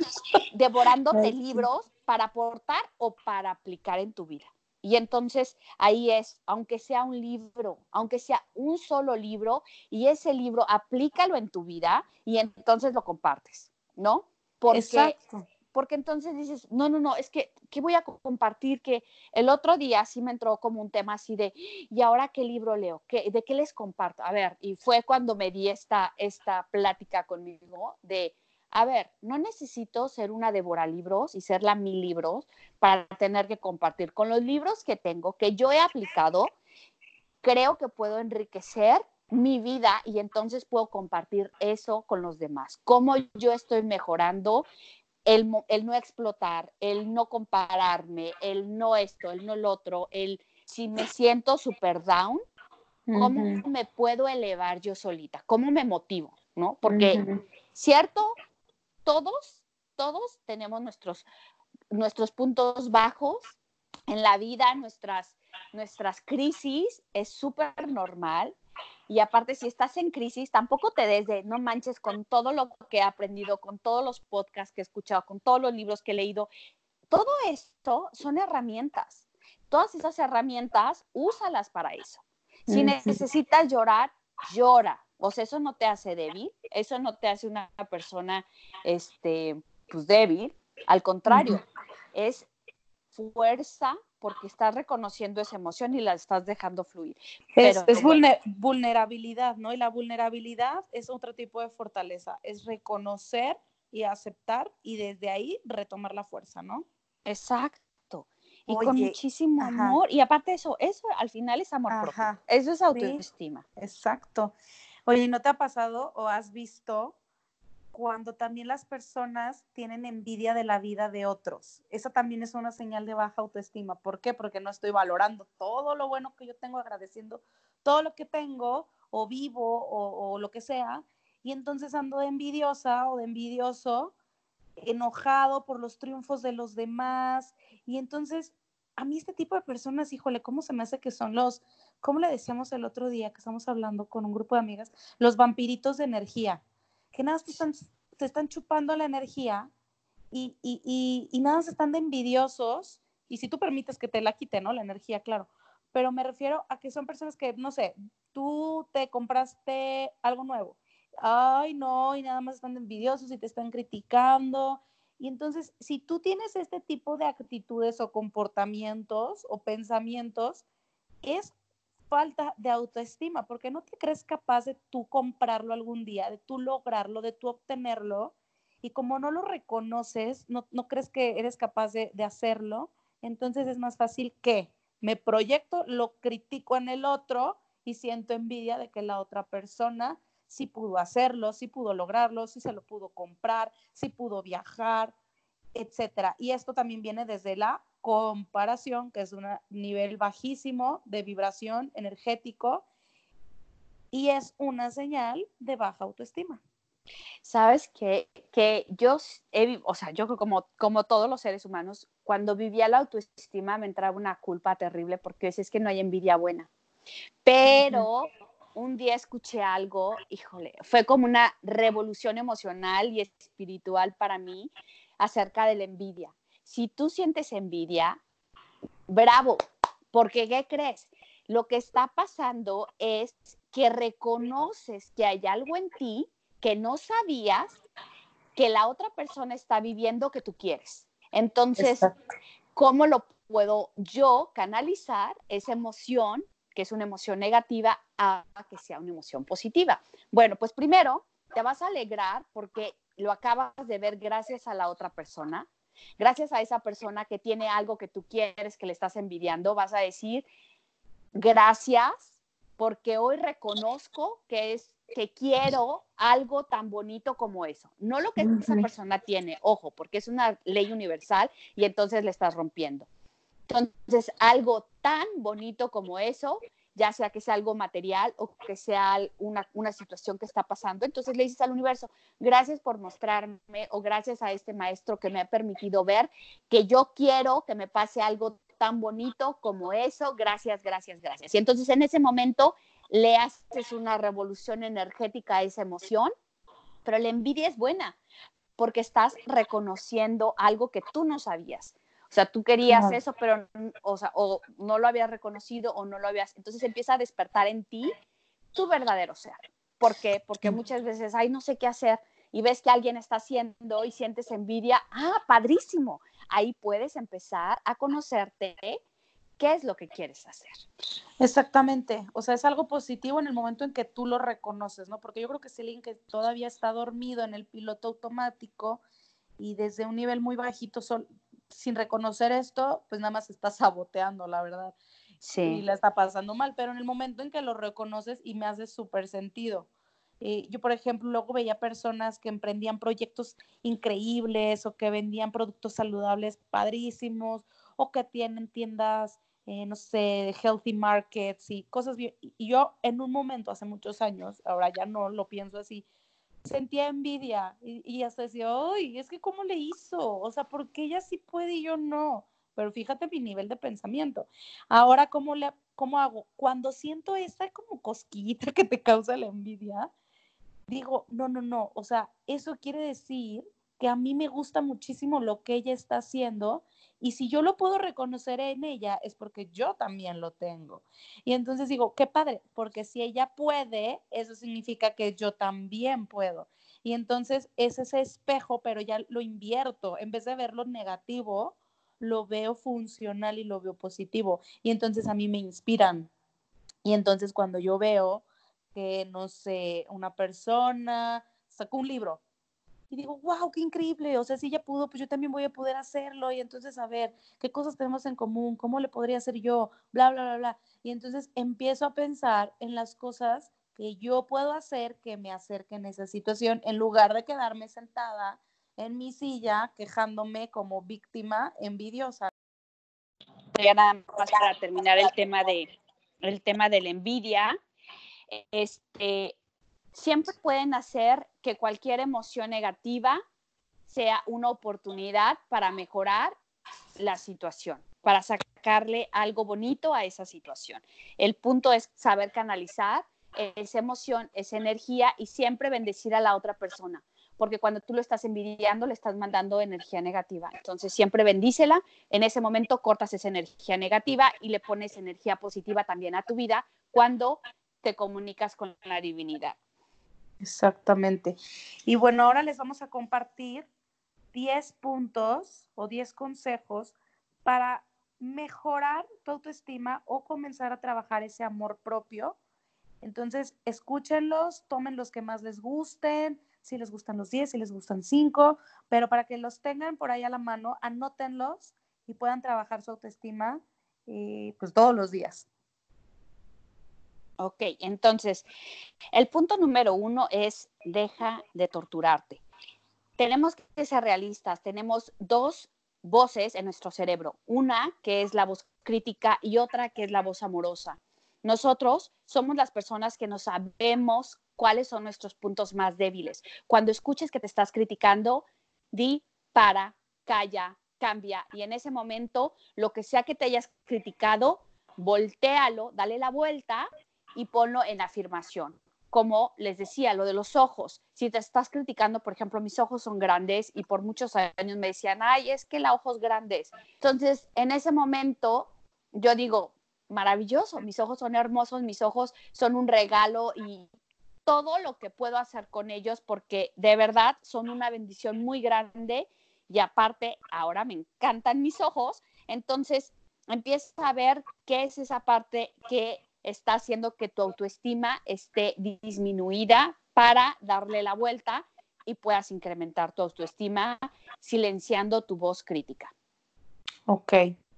[0.54, 4.46] devorándote libros para aportar o para aplicar en tu vida.
[4.82, 10.34] Y entonces ahí es, aunque sea un libro, aunque sea un solo libro, y ese
[10.34, 14.26] libro aplícalo en tu vida y entonces lo compartes, ¿no?
[14.58, 18.82] Porque Exacto porque entonces dices, no, no, no, es que, ¿qué voy a compartir?
[18.82, 22.44] Que el otro día sí me entró como un tema así de, ¿y ahora qué
[22.44, 23.02] libro leo?
[23.08, 24.24] ¿Qué, ¿De qué les comparto?
[24.24, 28.36] A ver, y fue cuando me di esta, esta plática conmigo de,
[28.72, 32.48] a ver, no necesito ser una devora libros y ser la mil libros
[32.80, 34.14] para tener que compartir.
[34.14, 36.48] Con los libros que tengo, que yo he aplicado,
[37.42, 39.02] creo que puedo enriquecer
[39.32, 42.80] mi vida y entonces puedo compartir eso con los demás.
[42.84, 44.66] Cómo yo estoy mejorando
[45.26, 50.88] el, no explotar, el no compararme, el no esto, el no el otro, el si
[50.88, 52.40] me siento super down,
[53.06, 55.44] ¿cómo me puedo elevar yo solita?
[55.46, 56.34] ¿Cómo me motivo?
[56.56, 56.78] ¿No?
[56.82, 57.42] Porque,
[57.74, 58.34] ¿cierto?
[59.04, 59.64] Todos,
[59.96, 61.26] todos tenemos nuestros,
[61.90, 63.38] nuestros puntos bajos
[64.08, 65.38] en la vida, nuestras,
[65.74, 68.56] nuestras crisis, es súper normal.
[69.12, 72.70] Y aparte, si estás en crisis, tampoco te des de, no manches con todo lo
[72.90, 76.14] que he aprendido, con todos los podcasts que he escuchado, con todos los libros que
[76.14, 76.48] he leído.
[77.10, 79.28] Todo esto son herramientas.
[79.68, 82.22] Todas esas herramientas, úsalas para eso.
[82.66, 84.14] Si necesitas llorar,
[84.54, 85.06] llora.
[85.18, 88.46] O sea, eso no te hace débil, eso no te hace una persona,
[88.86, 90.56] este, pues débil.
[90.88, 91.62] Al contrario,
[92.14, 92.48] es
[93.10, 97.18] fuerza porque estás reconociendo esa emoción y la estás dejando fluir.
[97.56, 97.84] es,
[98.46, 99.74] vulnerabilidad, ¿no?
[99.74, 103.58] Y la vulnerabilidad es otro tipo de fortaleza, es reconocer
[103.90, 106.86] y aceptar y desde ahí retomar la fuerza, ¿no?
[107.26, 108.28] Exacto.
[108.68, 110.12] Y con muchísimo amor.
[110.12, 112.40] Y aparte eso, eso al final es amor propio.
[112.48, 113.68] Eso es autoestima.
[113.76, 114.54] exacto.
[115.06, 117.16] Oye, ¿no te ha pasado o has visto
[117.92, 121.84] cuando también las personas tienen envidia de la vida de otros.
[121.90, 123.96] Esa también es una señal de baja autoestima.
[123.96, 124.34] ¿Por qué?
[124.34, 127.42] Porque no estoy valorando todo lo bueno que yo tengo, agradeciendo
[127.84, 131.04] todo lo que tengo o vivo o, lo que sea.
[131.44, 134.14] Y entonces ando de envidiosa o de envidioso,
[134.76, 137.56] enojado por los triunfos de los demás.
[137.86, 138.54] Y entonces,
[138.96, 141.62] a mí este tipo de personas, híjole, ¿cómo se me hace que son los,
[142.00, 144.92] cómo le decíamos el otro día que estamos hablando con un grupo de amigas?
[145.18, 146.62] Los vampiritos de energía
[147.12, 147.74] que nada te están,
[148.18, 149.70] te están chupando la energía
[150.32, 153.02] y, y, y, nada se están de envidiosos.
[153.28, 154.74] Y si tú permites que te la quite, ¿no?
[154.74, 155.50] La energía, claro.
[155.92, 157.96] Pero me refiero a que son personas que, no sé,
[158.32, 160.78] tú te compraste algo nuevo.
[161.18, 164.82] Ay, no, y nada más están envidiosos y te están criticando.
[165.20, 170.66] Y entonces, si tú tienes este tipo de actitudes o comportamientos o pensamientos,
[171.22, 171.54] es
[172.12, 176.60] falta de autoestima, porque no te crees capaz de tú comprarlo algún día, de tú
[176.60, 178.36] lograrlo, de tú obtenerlo,
[178.82, 182.92] y como no lo reconoces, no, crees que eres capaz de, de, hacerlo,
[183.22, 188.78] entonces es más fácil que me proyecto, lo critico en el otro y siento envidia
[188.78, 193.08] de que la otra persona sí pudo hacerlo, sí pudo lograrlo, sí se lo pudo
[193.08, 195.16] comprar, sí pudo viajar,
[195.74, 196.36] etcétera.
[196.38, 202.84] Y esto también viene desde la comparación, que es un nivel bajísimo de vibración energético
[204.10, 206.62] y es una señal de baja autoestima.
[207.42, 209.18] Sabes que, que yo,
[209.84, 214.16] o sea, yo como, como todos los seres humanos, cuando vivía la autoestima me entraba
[214.16, 216.70] una culpa terrible porque es que no hay envidia buena.
[217.44, 218.24] Pero
[218.76, 224.72] un día escuché algo, híjole, fue como una revolución emocional y espiritual para mí
[225.18, 226.34] acerca de la envidia.
[226.72, 228.18] Si tú sientes envidia,
[229.06, 229.58] bravo,
[230.10, 231.10] porque ¿qué crees?
[231.48, 233.36] Lo que está pasando es
[233.74, 236.30] que reconoces que hay algo en ti
[236.62, 237.74] que no sabías
[238.56, 241.10] que la otra persona está viviendo que tú quieres.
[241.34, 242.00] Entonces,
[242.74, 246.42] ¿cómo lo puedo yo canalizar esa emoción,
[246.74, 250.02] que es una emoción negativa, a que sea una emoción positiva?
[250.32, 254.88] Bueno, pues primero te vas a alegrar porque lo acabas de ver gracias a la
[254.88, 255.68] otra persona.
[256.18, 259.94] Gracias a esa persona que tiene algo que tú quieres, que le estás envidiando, vas
[259.94, 260.46] a decir,
[261.34, 262.44] gracias
[262.78, 267.92] porque hoy reconozco que es que quiero algo tan bonito como eso.
[268.00, 272.32] No lo que esa persona tiene, ojo, porque es una ley universal y entonces le
[272.32, 273.06] estás rompiendo.
[273.68, 276.60] Entonces, algo tan bonito como eso,
[276.96, 281.06] ya sea que sea algo material o que sea una, una situación que está pasando,
[281.06, 285.42] entonces le dices al universo, gracias por mostrarme o gracias a este maestro que me
[285.42, 286.30] ha permitido ver
[286.70, 291.54] que yo quiero que me pase algo tan bonito como eso, gracias, gracias, gracias.
[291.54, 292.76] Y entonces en ese momento
[293.10, 296.32] le haces una revolución energética a esa emoción,
[297.04, 298.18] pero la envidia es buena
[298.76, 301.94] porque estás reconociendo algo que tú no sabías.
[302.32, 303.68] O sea, tú querías eso, pero
[304.04, 306.56] o, sea, o no lo habías reconocido o no lo habías.
[306.56, 308.10] Entonces empieza a despertar en ti
[308.72, 309.54] tu verdadero ser.
[309.98, 310.42] ¿Por qué?
[310.48, 312.20] Porque muchas veces, ay, no sé qué hacer
[312.54, 315.02] y ves que alguien está haciendo y sientes envidia.
[315.12, 318.76] Ah, padrísimo ahí puedes empezar a conocerte
[319.58, 320.72] qué es lo que quieres hacer.
[321.40, 325.20] Exactamente, o sea, es algo positivo en el momento en que tú lo reconoces, ¿no?
[325.20, 329.02] Porque yo creo que alguien que todavía está dormido en el piloto automático
[329.58, 331.02] y desde un nivel muy bajito,
[331.72, 334.94] sin reconocer esto, pues nada más está saboteando, la verdad.
[335.40, 335.62] Sí.
[335.62, 338.66] Y la está pasando mal, pero en el momento en que lo reconoces y me
[338.66, 339.88] hace súper sentido.
[340.40, 345.94] Eh, yo, por ejemplo, luego veía personas que emprendían proyectos increíbles o que vendían productos
[345.94, 347.64] saludables padrísimos
[347.96, 352.18] o que tienen tiendas, eh, no sé, healthy markets y cosas.
[352.18, 356.08] Y yo en un momento, hace muchos años, ahora ya no lo pienso así,
[356.64, 359.18] sentía envidia y, y hasta decía, ¡ay!
[359.18, 360.40] Es que ¿cómo le hizo?
[360.40, 362.46] O sea, ¿por qué ella sí puede y yo no?
[362.76, 364.48] Pero fíjate mi nivel de pensamiento.
[364.88, 366.48] Ahora, ¿cómo, le, cómo hago?
[366.56, 370.10] Cuando siento esta como cosquillita que te causa la envidia,
[370.88, 373.64] digo, no, no, no, o sea, eso quiere decir
[374.02, 376.84] que a mí me gusta muchísimo lo que ella está haciendo
[377.20, 381.04] y si yo lo puedo reconocer en ella es porque yo también lo tengo.
[381.46, 386.68] Y entonces digo, qué padre, porque si ella puede, eso significa que yo también puedo.
[387.04, 391.76] Y entonces es ese espejo, pero ya lo invierto, en vez de verlo negativo,
[392.18, 394.62] lo veo funcional y lo veo positivo.
[394.82, 396.28] Y entonces a mí me inspiran.
[397.04, 398.46] Y entonces cuando yo veo
[398.96, 402.42] que, no sé, una persona sacó un libro
[403.12, 405.70] y digo, wow, qué increíble, o sea, si ella pudo, pues yo también voy a
[405.70, 409.56] poder hacerlo y entonces a ver qué cosas tenemos en común, cómo le podría hacer
[409.56, 410.80] yo, bla, bla, bla, bla.
[411.04, 416.06] Y entonces empiezo a pensar en las cosas que yo puedo hacer que me acerquen
[416.06, 418.62] a esa situación en lugar de quedarme sentada
[418.96, 422.48] en mi silla quejándome como víctima envidiosa.
[423.78, 426.00] Ya nada más para terminar el tema de
[426.40, 427.78] el tema de la envidia,
[428.72, 429.56] este,
[430.14, 433.40] siempre pueden hacer que cualquier emoción negativa
[434.06, 436.54] sea una oportunidad para mejorar
[437.16, 441.02] la situación, para sacarle algo bonito a esa situación.
[441.38, 443.26] El punto es saber canalizar
[443.76, 447.24] esa emoción, esa energía y siempre bendecir a la otra persona,
[447.58, 450.70] porque cuando tú lo estás envidiando, le estás mandando energía negativa.
[450.74, 456.04] Entonces, siempre bendícela, en ese momento cortas esa energía negativa y le pones energía positiva
[456.04, 457.60] también a tu vida cuando
[458.02, 459.76] te comunicas con la divinidad.
[460.62, 461.56] Exactamente.
[462.06, 463.88] Y bueno, ahora les vamos a compartir
[464.54, 467.16] 10 puntos o 10 consejos
[467.64, 468.04] para
[468.40, 472.58] mejorar tu autoestima o comenzar a trabajar ese amor propio.
[473.22, 477.92] Entonces, escúchenlos, tomen los que más les gusten, si les gustan los 10, si les
[477.92, 481.94] gustan 5, pero para que los tengan por ahí a la mano, anótenlos
[482.26, 483.80] y puedan trabajar su autoestima
[484.28, 485.68] eh, pues todos los días.
[487.64, 488.66] Ok, entonces,
[489.32, 492.60] el punto número uno es deja de torturarte.
[493.36, 495.90] Tenemos que ser realistas, tenemos dos
[496.24, 500.42] voces en nuestro cerebro, una que es la voz crítica y otra que es la
[500.42, 501.20] voz amorosa.
[501.62, 506.64] Nosotros somos las personas que nos sabemos cuáles son nuestros puntos más débiles.
[506.88, 508.66] Cuando escuches que te estás criticando,
[509.12, 511.68] di para, calla, cambia.
[511.74, 514.82] Y en ese momento, lo que sea que te hayas criticado,
[515.18, 517.08] voltealo, dale la vuelta
[517.56, 519.00] y ponlo en afirmación.
[519.30, 521.22] Como les decía, lo de los ojos.
[521.34, 525.08] Si te estás criticando, por ejemplo, mis ojos son grandes y por muchos años me
[525.08, 526.92] decían, ay, es que la ojos grandes.
[527.14, 528.90] Entonces, en ese momento,
[529.32, 529.94] yo digo,
[530.28, 534.10] maravilloso, mis ojos son hermosos, mis ojos son un regalo y
[534.64, 539.48] todo lo que puedo hacer con ellos porque de verdad son una bendición muy grande
[539.90, 543.34] y aparte ahora me encantan mis ojos, entonces
[543.68, 550.18] empieza a ver qué es esa parte que está haciendo que tu autoestima esté disminuida
[550.34, 551.86] para darle la vuelta
[552.26, 554.20] y puedas incrementar tu autoestima
[554.60, 556.34] silenciando tu voz crítica.
[557.26, 557.54] Ok,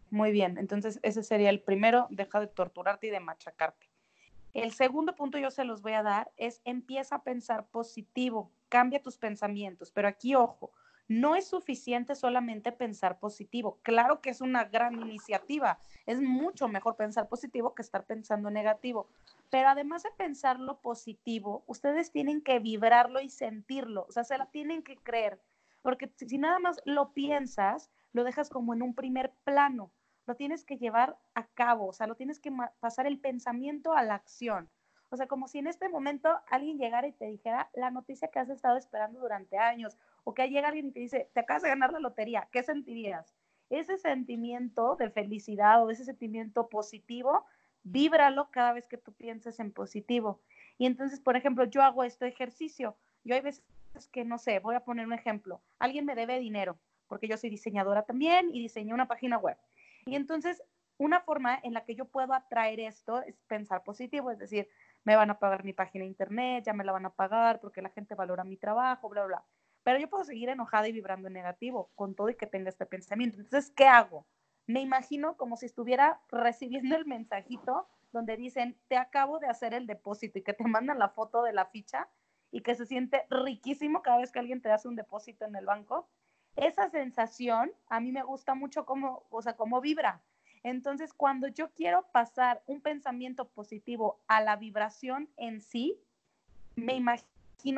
[0.09, 0.57] muy bien.
[0.57, 3.89] Entonces ese sería el primero, deja de torturarte y de machacarte.
[4.53, 9.01] El segundo punto yo se los voy a dar es empieza a pensar positivo, cambia
[9.01, 10.72] tus pensamientos, pero aquí ojo,
[11.08, 13.80] no es suficiente solamente pensar positivo.
[13.84, 15.80] Claro que es una gran iniciativa.
[16.06, 19.08] Es mucho mejor pensar positivo que estar pensando negativo.
[19.49, 24.06] Pero además de pensarlo positivo, ustedes tienen que vibrarlo y sentirlo.
[24.08, 25.39] O sea, se la tienen que creer.
[25.82, 29.91] Porque si nada más lo piensas, lo dejas como en un primer plano.
[30.26, 31.88] Lo tienes que llevar a cabo.
[31.88, 34.70] O sea, lo tienes que pasar el pensamiento a la acción.
[35.14, 38.39] O sea, como si en este momento alguien llegara y te dijera la noticia que
[38.39, 41.69] has estado esperando durante años, o que llega alguien y te dice, te acabas de
[41.69, 43.34] ganar la lotería, ¿qué sentirías?
[43.69, 47.45] Ese sentimiento de felicidad o ese sentimiento positivo,
[47.84, 50.41] víbralo cada vez que tú pienses en positivo.
[50.78, 52.95] Y entonces, por ejemplo, yo hago este ejercicio.
[53.24, 53.63] Yo hay veces
[54.11, 55.61] que, no sé, voy a poner un ejemplo.
[55.80, 59.57] Alguien me debe dinero, porque yo soy diseñadora también y diseñé una página web.
[60.05, 60.63] Y entonces,
[60.97, 64.69] una forma en la que yo puedo atraer esto es pensar positivo, es decir,
[65.03, 67.82] me van a pagar mi página de internet, ya me la van a pagar porque
[67.82, 69.43] la gente valora mi trabajo, bla, bla.
[69.84, 73.39] Pero yo puedo seguir enojada y vibrando negativo con todo y que tenga este pensamiento.
[73.39, 74.25] Entonces, ¿qué hago?
[74.65, 79.88] Me imagino como si estuviera recibiendo el mensajito donde dicen, te acabo de hacer el
[79.88, 82.07] depósito y que te mandan la foto de la ficha
[82.51, 85.65] y que se siente riquísimo cada vez que alguien te hace un depósito en el
[85.65, 86.07] banco.
[86.55, 90.21] Esa sensación a mí me gusta mucho como, o sea, cómo vibra.
[90.61, 95.99] Entonces, cuando yo quiero pasar un pensamiento positivo a la vibración en sí,
[96.75, 97.32] me imagino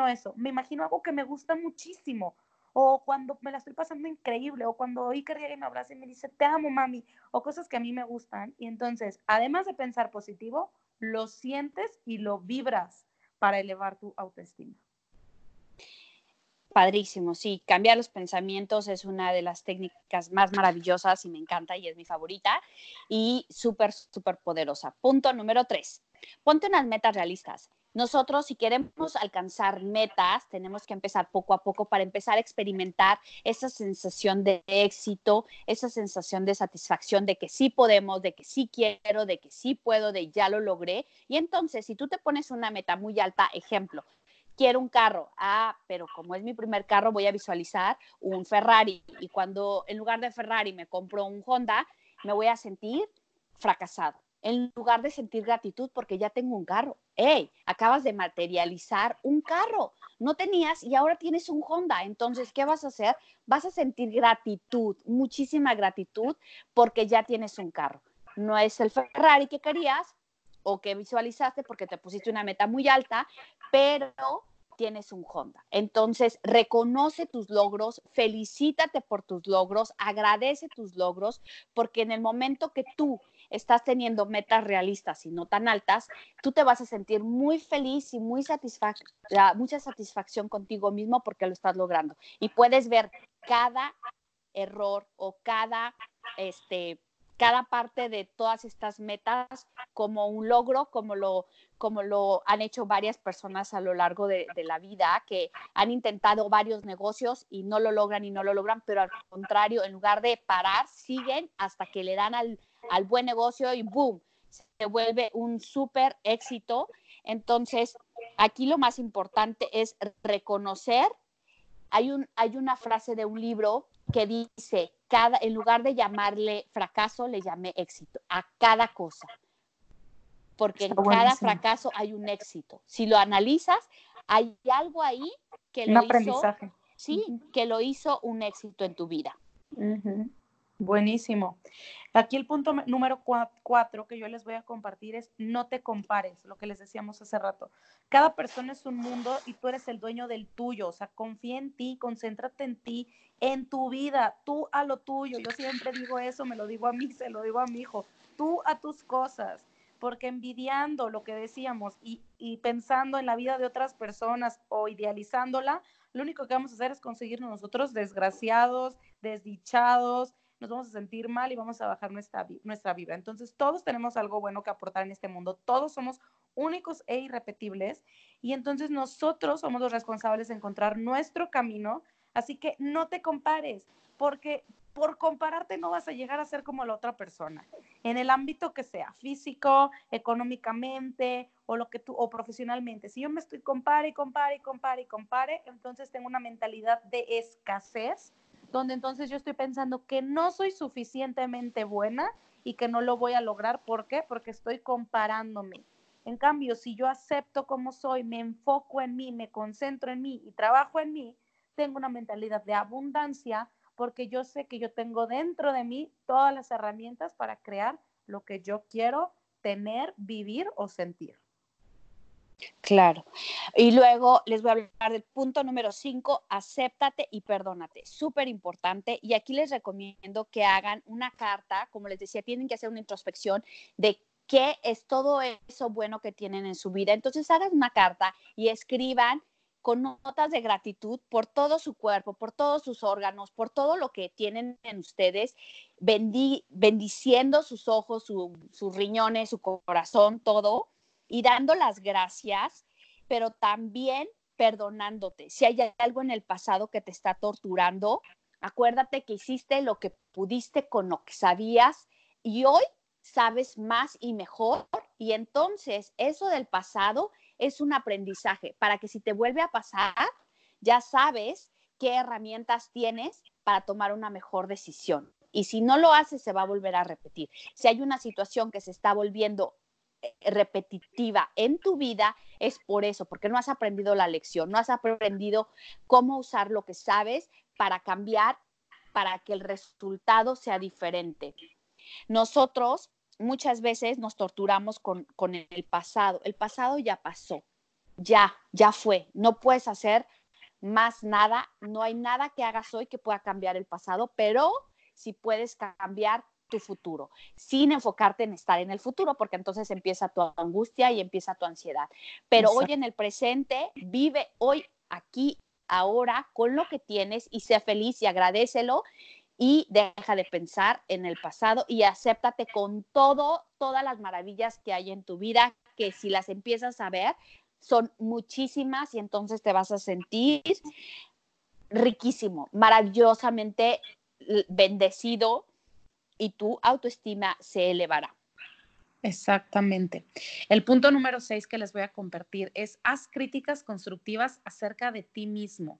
[0.07, 2.35] eso, me imagino algo que me gusta muchísimo,
[2.73, 5.97] o cuando me la estoy pasando increíble, o cuando oí que alguien me abraza y
[5.97, 8.53] me dice, te amo, mami, o cosas que a mí me gustan.
[8.57, 13.05] Y entonces, además de pensar positivo, lo sientes y lo vibras
[13.39, 14.75] para elevar tu autoestima.
[16.73, 21.77] Padrísimo, sí, cambiar los pensamientos es una de las técnicas más maravillosas y me encanta
[21.77, 22.61] y es mi favorita
[23.07, 24.93] y súper, súper poderosa.
[24.99, 26.03] Punto número tres,
[26.43, 27.69] ponte unas metas realistas.
[27.95, 33.19] Nosotros, si queremos alcanzar metas, tenemos que empezar poco a poco para empezar a experimentar
[33.45, 38.69] esa sensación de éxito, esa sensación de satisfacción de que sí podemos, de que sí
[38.69, 41.07] quiero, de que sí puedo, de ya lo logré.
[41.29, 44.03] Y entonces, si tú te pones una meta muy alta, ejemplo,
[44.57, 45.31] quiero un carro.
[45.37, 49.03] Ah, pero como es mi primer carro, voy a visualizar un Ferrari.
[49.21, 51.87] Y cuando en lugar de Ferrari me compro un Honda,
[52.25, 53.09] me voy a sentir
[53.57, 54.24] fracasado.
[54.45, 56.97] En lugar de sentir gratitud porque ya tengo un carro.
[57.15, 57.51] ¡Ey!
[57.65, 59.93] Acabas de materializar un carro.
[60.19, 62.03] No tenías y ahora tienes un Honda.
[62.03, 63.17] Entonces, ¿qué vas a hacer?
[63.47, 66.37] Vas a sentir gratitud, muchísima gratitud
[66.75, 68.03] porque ya tienes un carro.
[68.35, 70.15] No es el Ferrari que querías,
[70.61, 73.27] o que visualizaste porque te pusiste una meta muy alta,
[73.71, 74.13] pero
[74.75, 75.65] tienes un Honda.
[75.71, 81.41] Entonces, reconoce tus logros, felicítate por tus logros, agradece tus logros,
[81.73, 86.07] porque en el momento que tú estás teniendo metas realistas y no tan altas,
[86.41, 88.97] tú te vas a sentir muy feliz y muy satisfac
[89.55, 92.15] mucha satisfacción contigo mismo porque lo estás logrando.
[92.39, 93.11] Y puedes ver
[93.41, 93.93] cada
[94.53, 95.95] error o cada
[96.37, 96.99] este,
[97.37, 102.85] cada parte de todas estas metas como un logro, como lo, como lo han hecho
[102.85, 107.79] varias personas a lo largo de, la vida, que han intentado varios negocios y no
[107.79, 111.85] lo logran y no lo logran, pero al contrario, en lugar de parar, siguen hasta
[111.85, 112.59] que le dan al,
[112.89, 114.21] al buen negocio y ¡boom!
[114.49, 116.87] Se vuelve un súper éxito.
[117.23, 117.97] Entonces,
[118.37, 121.07] aquí lo más importante es reconocer.
[121.89, 126.65] Hay, un, hay una frase de un libro que dice, cada, en lugar de llamarle
[126.71, 129.27] fracaso, le llamé éxito, a cada cosa.
[130.57, 132.81] Porque en cada fracaso hay un éxito.
[132.85, 133.79] Si lo analizas,
[134.27, 135.31] hay algo ahí
[135.71, 136.41] que lo hizo,
[136.95, 139.37] sí, que lo hizo un éxito en tu vida.
[140.77, 141.57] Buenísimo.
[142.13, 143.21] Aquí el punto número
[143.63, 147.21] cuatro que yo les voy a compartir es no te compares, lo que les decíamos
[147.21, 147.71] hace rato.
[148.09, 151.57] Cada persona es un mundo y tú eres el dueño del tuyo, o sea, confía
[151.57, 153.07] en ti, concéntrate en ti,
[153.39, 155.39] en tu vida, tú a lo tuyo.
[155.39, 158.05] Yo siempre digo eso, me lo digo a mí, se lo digo a mi hijo,
[158.35, 159.65] tú a tus cosas,
[159.99, 164.89] porque envidiando lo que decíamos y, y pensando en la vida de otras personas o
[164.89, 170.33] idealizándola, lo único que vamos a hacer es conseguirnos nosotros desgraciados, desdichados,
[170.65, 173.15] nos vamos a sentir mal y vamos a bajar nuestra, nuestra vibra.
[173.15, 176.19] Entonces, todos tenemos algo bueno que aportar en este mundo, todos somos
[176.55, 178.01] únicos e irrepetibles
[178.41, 182.03] y entonces nosotros somos los responsables de encontrar nuestro camino,
[182.33, 183.85] así que no te compares,
[184.17, 184.63] porque
[184.93, 187.67] por compararte no vas a llegar a ser como la otra persona,
[188.03, 193.09] en el ámbito que sea, físico, económicamente o lo que tú o profesionalmente.
[193.09, 197.03] Si yo me estoy compare y compare y compare y compare, entonces tengo una mentalidad
[197.03, 198.33] de escasez
[198.71, 202.29] donde entonces yo estoy pensando que no soy suficientemente buena
[202.63, 203.83] y que no lo voy a lograr.
[203.85, 204.23] ¿Por qué?
[204.27, 205.83] Porque estoy comparándome.
[206.25, 210.41] En cambio, si yo acepto como soy, me enfoco en mí, me concentro en mí
[210.43, 211.35] y trabajo en mí,
[211.75, 216.53] tengo una mentalidad de abundancia porque yo sé que yo tengo dentro de mí todas
[216.53, 221.39] las herramientas para crear lo que yo quiero tener, vivir o sentir.
[222.81, 223.25] Claro.
[223.75, 228.05] Y luego les voy a hablar del punto número cinco, acéptate y perdónate.
[228.05, 229.19] Súper importante.
[229.21, 232.99] Y aquí les recomiendo que hagan una carta, como les decía, tienen que hacer una
[232.99, 233.63] introspección
[233.97, 237.13] de qué es todo eso bueno que tienen en su vida.
[237.13, 239.41] Entonces hagan una carta y escriban
[239.81, 244.09] con notas de gratitud por todo su cuerpo, por todos sus órganos, por todo lo
[244.09, 245.55] que tienen en ustedes,
[245.99, 250.89] bendiciendo sus ojos, sus riñones, su corazón, todo
[251.27, 252.85] y dando las gracias,
[253.27, 255.49] pero también perdonándote.
[255.49, 258.21] Si hay algo en el pasado que te está torturando,
[258.61, 262.07] acuérdate que hiciste lo que pudiste con lo que sabías
[262.41, 262.83] y hoy
[263.21, 269.19] sabes más y mejor y entonces eso del pasado es un aprendizaje para que si
[269.19, 270.13] te vuelve a pasar,
[270.81, 275.33] ya sabes qué herramientas tienes para tomar una mejor decisión.
[275.51, 277.49] Y si no lo haces, se va a volver a repetir.
[277.73, 279.75] Si hay una situación que se está volviendo
[280.41, 284.89] repetitiva en tu vida es por eso, porque no has aprendido la lección, no has
[284.89, 285.69] aprendido
[286.07, 288.57] cómo usar lo que sabes para cambiar,
[289.13, 291.55] para que el resultado sea diferente.
[292.27, 296.41] Nosotros muchas veces nos torturamos con, con el pasado.
[296.43, 297.63] El pasado ya pasó,
[298.17, 299.27] ya, ya fue.
[299.33, 300.25] No puedes hacer
[300.81, 304.71] más nada, no hay nada que hagas hoy que pueda cambiar el pasado, pero
[305.13, 310.29] si puedes cambiar tu futuro, sin enfocarte en estar en el futuro, porque entonces empieza
[310.29, 312.09] tu angustia y empieza tu ansiedad.
[312.49, 315.57] Pero hoy en el presente, vive hoy, aquí,
[315.87, 319.03] ahora, con lo que tienes y sea feliz y agradecelo
[319.57, 324.93] y deja de pensar en el pasado y acéptate con todo, todas las maravillas que
[324.93, 327.35] hay en tu vida, que si las empiezas a ver,
[327.79, 330.63] son muchísimas y entonces te vas a sentir
[331.89, 334.01] riquísimo, maravillosamente
[334.67, 335.65] bendecido
[336.37, 338.35] y tu autoestima se elevará.
[339.21, 340.25] Exactamente.
[340.69, 345.23] El punto número seis que les voy a compartir es haz críticas constructivas acerca de
[345.23, 345.99] ti mismo.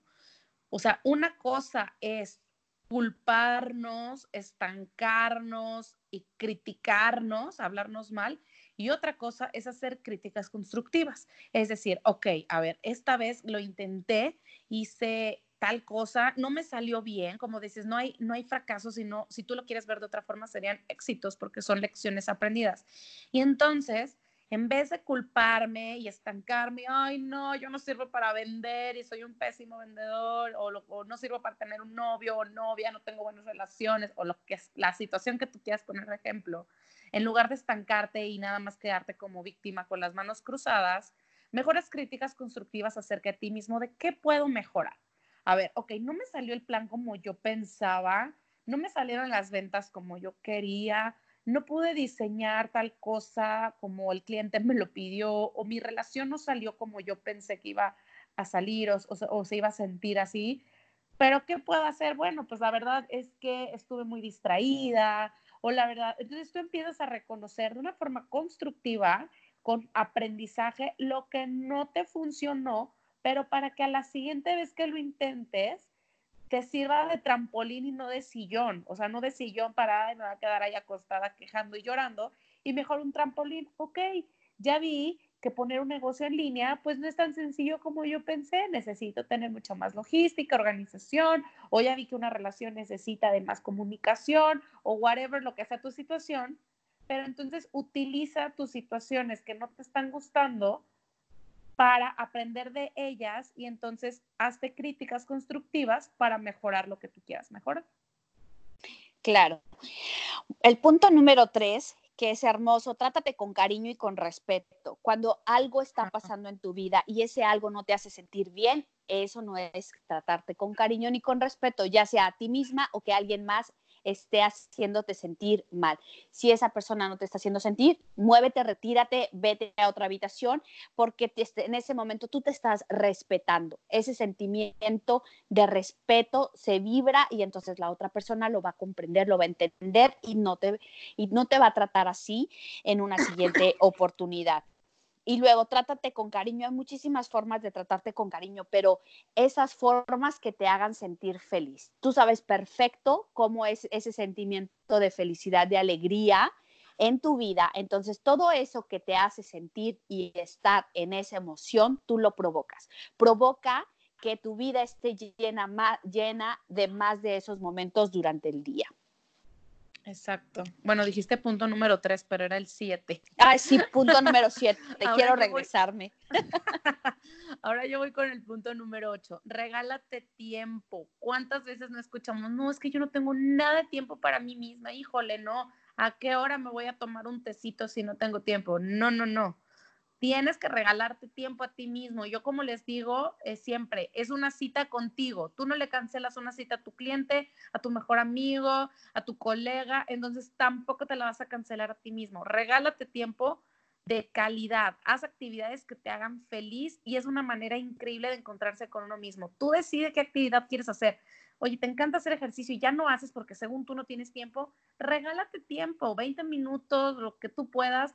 [0.70, 2.40] O sea, una cosa es
[2.88, 8.40] culparnos, estancarnos y criticarnos, hablarnos mal,
[8.76, 11.26] y otra cosa es hacer críticas constructivas.
[11.52, 17.02] Es decir, ok, a ver, esta vez lo intenté, hice tal cosa, no me salió
[17.02, 20.06] bien, como dices, no hay, no hay fracasos, sino si tú lo quieres ver de
[20.06, 22.84] otra forma, serían éxitos porque son lecciones aprendidas.
[23.32, 24.18] Y entonces,
[24.50, 29.24] en vez de culparme y estancarme, ay, no, yo no sirvo para vender y soy
[29.24, 33.44] un pésimo vendedor, o, no sirvo para tener un novio o novia, no tengo buenas
[33.44, 36.68] relaciones, o lo que es la situación que tú quieras poner de ejemplo,
[37.12, 41.14] en lugar de estancarte y nada más quedarte como víctima con las manos cruzadas,
[41.50, 44.96] mejores críticas constructivas acerca de ti mismo, de qué puedo mejorar
[45.46, 48.34] a ver, ok, no me salió el plan como yo pensaba,
[48.66, 54.24] no me salieron las ventas como yo quería, no pude diseñar tal cosa como el
[54.24, 57.96] cliente me lo pidió, o mi relación no salió como yo pensé que iba
[58.34, 58.98] a salir o,
[59.30, 60.64] o, se iba a sentir así.
[61.16, 62.16] Pero ¿qué puedo hacer?
[62.16, 67.00] Bueno, pues la verdad es que estuve muy distraída o la verdad, entonces tú empiezas
[67.00, 69.30] a reconocer de una forma constructiva,
[69.62, 72.95] con aprendizaje, lo que no te funcionó
[73.26, 75.90] pero para que a la siguiente vez que lo intentes,
[76.48, 80.22] te sirva de trampolín y no de sillón, o sea, no de sillón para, me
[80.22, 82.30] va a quedar ahí acostada quejando y llorando,
[82.62, 83.98] y mejor un trampolín, ok,
[84.58, 88.24] ya vi que poner un negocio en línea, pues no es tan sencillo como yo
[88.24, 88.68] pensé.
[88.68, 93.60] Necesito tener mucha más logística, organización, o ya vi que una relación necesita de más
[93.60, 96.60] comunicación, o whatever, lo que sea tu situación.
[97.08, 100.84] Pero entonces utiliza tus situaciones que no te están gustando
[101.76, 107.52] para aprender de ellas y entonces hazte críticas constructivas para mejorar lo que tú quieras
[107.52, 107.84] mejorar.
[109.22, 109.60] Claro.
[110.62, 114.98] El punto número tres que es hermoso, trátate con cariño y con respeto.
[115.02, 118.86] Cuando algo está pasando en tu vida y ese algo no te hace sentir bien,
[119.06, 123.02] eso no es tratarte con cariño ni con respeto, ya sea a ti misma o
[123.02, 123.72] que alguien más
[124.06, 125.98] esté haciéndote sentir mal.
[126.30, 130.62] Si esa persona no te está haciendo sentir, muévete, retírate, vete a otra habitación,
[130.94, 133.78] porque en ese momento tú te estás respetando.
[133.88, 139.28] Ese sentimiento de respeto se vibra y entonces la otra persona lo va a comprender,
[139.28, 140.80] lo va a entender y no te,
[141.16, 142.48] y no te va a tratar así
[142.84, 144.64] en una siguiente oportunidad.
[145.28, 146.68] Y luego trátate con cariño.
[146.68, 149.00] Hay muchísimas formas de tratarte con cariño, pero
[149.34, 151.92] esas formas que te hagan sentir feliz.
[151.98, 156.52] Tú sabes perfecto cómo es ese sentimiento de felicidad, de alegría
[156.96, 157.72] en tu vida.
[157.74, 162.88] Entonces, todo eso que te hace sentir y estar en esa emoción, tú lo provocas.
[163.16, 163.84] Provoca
[164.20, 168.86] que tu vida esté llena, llena de más de esos momentos durante el día.
[170.06, 170.62] Exacto.
[170.84, 173.22] Bueno, dijiste punto número tres, pero era el siete.
[173.38, 174.80] Ah, sí, punto número siete.
[175.00, 176.12] Te quiero regresarme.
[177.62, 179.42] Ahora yo voy con el punto número ocho.
[179.44, 181.08] Regálate tiempo.
[181.18, 182.52] ¿Cuántas veces no escuchamos?
[182.52, 184.92] No, es que yo no tengo nada de tiempo para mí misma.
[184.92, 185.72] Híjole, no.
[185.96, 188.78] ¿A qué hora me voy a tomar un tecito si no tengo tiempo?
[188.78, 189.58] No, no, no
[190.18, 192.26] tienes que regalarte tiempo a ti mismo.
[192.26, 195.50] Yo como les digo eh, siempre, es una cita contigo.
[195.50, 199.36] Tú no le cancelas una cita a tu cliente, a tu mejor amigo, a tu
[199.38, 202.44] colega, entonces tampoco te la vas a cancelar a ti mismo.
[202.44, 203.62] Regálate tiempo
[204.06, 204.96] de calidad.
[205.04, 209.18] Haz actividades que te hagan feliz y es una manera increíble de encontrarse con uno
[209.18, 209.50] mismo.
[209.58, 211.18] Tú decides qué actividad quieres hacer.
[211.58, 214.74] Oye, te encanta hacer ejercicio y ya no haces porque según tú no tienes tiempo,
[214.98, 218.14] regálate tiempo, 20 minutos, lo que tú puedas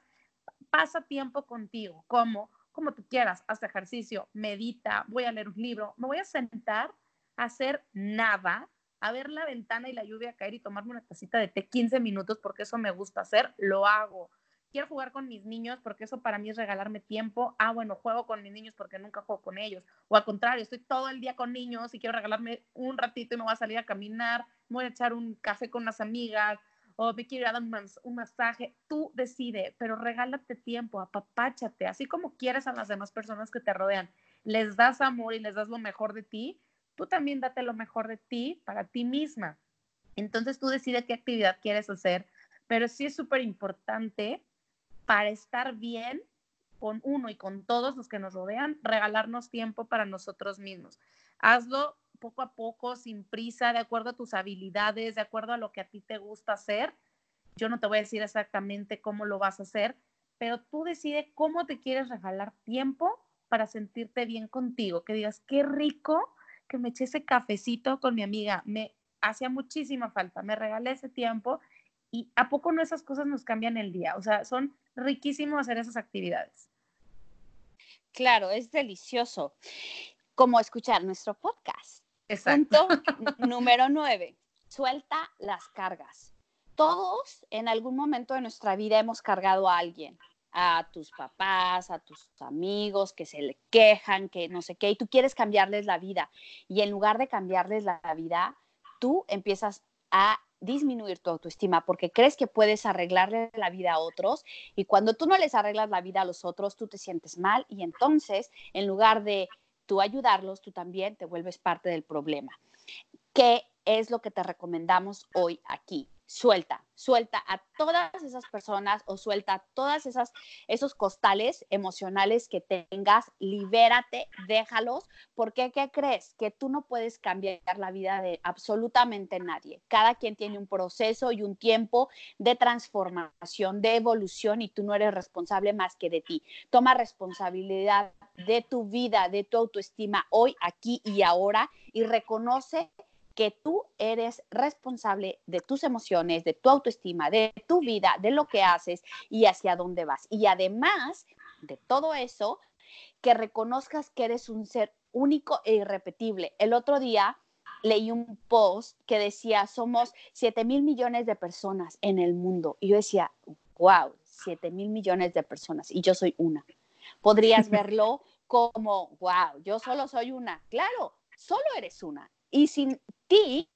[0.69, 5.93] pasa tiempo contigo, como, como tú quieras, haz ejercicio, medita, voy a leer un libro,
[5.97, 6.91] me voy a sentar
[7.35, 8.69] a hacer nada,
[8.99, 11.99] a ver la ventana y la lluvia caer y tomarme una tacita de té 15
[11.99, 14.29] minutos porque eso me gusta hacer, lo hago.
[14.71, 17.55] Quiero jugar con mis niños porque eso para mí es regalarme tiempo.
[17.59, 19.83] Ah, bueno, juego con mis niños porque nunca juego con ellos.
[20.07, 23.37] O al contrario, estoy todo el día con niños y quiero regalarme un ratito y
[23.37, 26.57] me voy a salir a caminar, me voy a echar un café con unas amigas,
[27.03, 27.59] o me quiero dar
[28.03, 33.49] un, masaje, tú decide, pero regálate tiempo, apapáchate, así como quieres a las demás personas
[33.49, 34.11] que te rodean,
[34.43, 36.61] les das amor y les das lo mejor de ti,
[36.93, 39.57] tú también date lo mejor de ti para ti misma.
[40.15, 42.27] Entonces tú decides qué actividad quieres hacer,
[42.67, 44.45] pero sí es súper importante
[45.07, 46.21] para estar bien
[46.77, 50.99] con uno y con todos los que nos rodean, regalarnos tiempo para nosotros mismos.
[51.39, 55.73] Hazlo poco a poco, sin prisa, de acuerdo a tus habilidades, de acuerdo a lo
[55.73, 56.93] que a ti te gusta hacer.
[57.57, 59.97] Yo no te voy a decir exactamente cómo lo vas a hacer,
[60.37, 63.19] pero tú decides cómo te quieres regalar tiempo
[63.49, 66.33] para sentirte bien contigo, que digas, qué rico
[66.69, 71.09] que me eché ese cafecito con mi amiga, me hacía muchísima falta, me regalé ese
[71.09, 71.59] tiempo
[72.11, 75.77] y a poco no esas cosas nos cambian el día, o sea, son riquísimos hacer
[75.77, 76.69] esas actividades.
[78.13, 79.53] Claro, es delicioso
[80.35, 82.03] como escuchar nuestro podcast.
[82.37, 82.87] Punto
[83.39, 84.37] número nueve,
[84.69, 86.33] suelta las cargas.
[86.75, 90.17] Todos en algún momento de nuestra vida hemos cargado a alguien,
[90.53, 94.95] a tus papás, a tus amigos que se le quejan, que no sé qué, y
[94.95, 96.31] tú quieres cambiarles la vida.
[96.69, 98.57] Y en lugar de cambiarles la vida,
[98.99, 104.45] tú empiezas a disminuir tu autoestima porque crees que puedes arreglarle la vida a otros
[104.75, 107.65] y cuando tú no les arreglas la vida a los otros, tú te sientes mal
[107.67, 109.49] y entonces en lugar de
[109.91, 112.57] tú ayudarlos, tú también te vuelves parte del problema.
[113.33, 116.07] ¿Qué es lo que te recomendamos hoy aquí?
[116.25, 120.31] Suelta, suelta a todas esas personas o suelta a todas esas
[120.69, 126.35] esos costales emocionales que tengas, libérate, déjalos, porque ¿qué crees?
[126.39, 129.81] Que tú no puedes cambiar la vida de absolutamente nadie.
[129.89, 134.95] Cada quien tiene un proceso y un tiempo de transformación, de evolución y tú no
[134.95, 136.43] eres responsable más que de ti.
[136.69, 138.13] Toma responsabilidad
[138.45, 142.89] de tu vida, de tu autoestima hoy, aquí y ahora y reconoce
[143.35, 148.47] que tú eres responsable de tus emociones, de tu autoestima, de tu vida, de lo
[148.47, 150.27] que haces y hacia dónde vas.
[150.29, 151.25] Y además
[151.61, 152.59] de todo eso,
[153.21, 156.53] que reconozcas que eres un ser único e irrepetible.
[156.59, 157.37] El otro día
[157.83, 162.77] leí un post que decía, somos 7 mil millones de personas en el mundo.
[162.79, 163.31] Y yo decía,
[163.77, 166.65] wow, 7 mil millones de personas y yo soy una.
[167.21, 168.21] Podrías verlo
[168.51, 170.61] como, wow, yo solo soy una.
[170.69, 172.29] Claro, solo eres una.
[172.49, 173.69] Y sin ti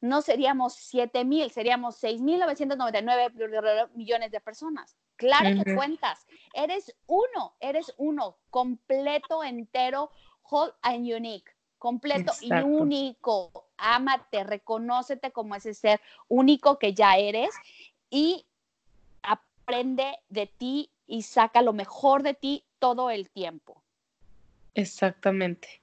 [0.00, 4.96] no seríamos 7 mil, seríamos 6.999 millones de personas.
[5.16, 6.26] Claro que cuentas.
[6.54, 10.10] Eres uno, eres uno, completo, entero,
[10.50, 11.52] whole and unique.
[11.76, 13.66] Completo y único.
[13.76, 17.50] Ámate, reconócete como ese ser único que ya eres
[18.08, 18.46] y
[19.22, 23.81] aprende de ti y saca lo mejor de ti todo el tiempo.
[24.74, 25.82] Exactamente.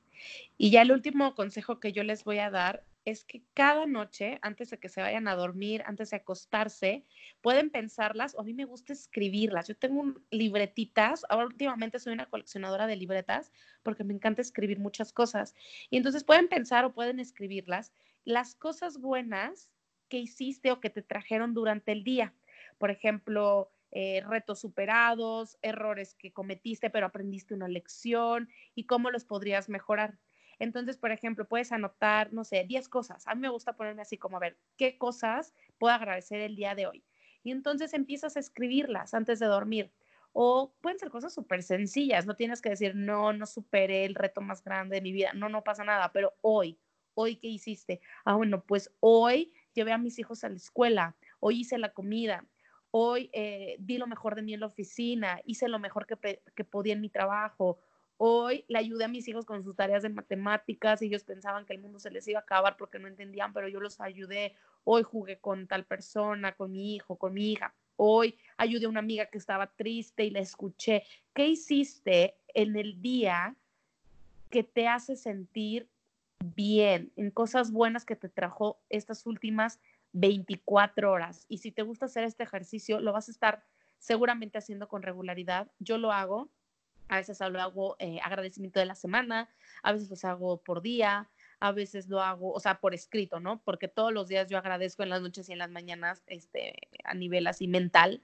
[0.57, 4.39] Y ya el último consejo que yo les voy a dar es que cada noche,
[4.41, 7.05] antes de que se vayan a dormir, antes de acostarse,
[7.41, 9.67] pueden pensarlas, o a mí me gusta escribirlas.
[9.67, 13.51] Yo tengo libretitas, ahora últimamente soy una coleccionadora de libretas
[13.83, 15.55] porque me encanta escribir muchas cosas.
[15.89, 17.93] Y entonces pueden pensar o pueden escribirlas
[18.25, 19.69] las cosas buenas
[20.09, 22.33] que hiciste o que te trajeron durante el día.
[22.77, 29.25] Por ejemplo, eh, retos superados, errores que cometiste pero aprendiste una lección y cómo los
[29.25, 30.17] podrías mejorar.
[30.59, 33.25] Entonces, por ejemplo, puedes anotar, no sé, 10 cosas.
[33.27, 36.75] A mí me gusta ponerme así como a ver qué cosas puedo agradecer el día
[36.75, 37.03] de hoy.
[37.43, 39.91] Y entonces empiezas a escribirlas antes de dormir.
[40.33, 44.41] O pueden ser cosas súper sencillas, no tienes que decir, no, no superé el reto
[44.41, 46.77] más grande de mi vida, no, no pasa nada, pero hoy,
[47.15, 47.99] hoy, ¿qué hiciste?
[48.25, 52.45] Ah, bueno, pues hoy llevé a mis hijos a la escuela, hoy hice la comida,
[52.91, 56.63] hoy eh, di lo mejor de mí en la oficina, hice lo mejor que, que
[56.63, 57.79] podía en mi trabajo,
[58.21, 61.01] Hoy le ayudé a mis hijos con sus tareas de matemáticas.
[61.01, 63.79] Ellos pensaban que el mundo se les iba a acabar porque no entendían, pero yo
[63.79, 64.55] los ayudé.
[64.83, 67.73] Hoy jugué con tal persona, con mi hijo, con mi hija.
[67.95, 71.03] Hoy ayudé a una amiga que estaba triste y la escuché.
[71.33, 73.55] ¿Qué hiciste en el día
[74.49, 75.87] que te hace sentir
[76.39, 79.79] bien, en cosas buenas que te trajo estas últimas
[80.13, 81.45] 24 horas?
[81.49, 83.63] Y si te gusta hacer este ejercicio, lo vas a estar
[83.97, 85.71] seguramente haciendo con regularidad.
[85.79, 86.49] Yo lo hago
[87.09, 89.49] a veces lo hago eh, agradecimiento de la semana,
[89.81, 91.27] a veces los hago por día,
[91.59, 93.61] a veces lo hago, o sea, por escrito, ¿no?
[93.63, 97.15] Porque todos los días yo agradezco en las noches y en las mañanas, este, a
[97.15, 98.21] nivel así mental,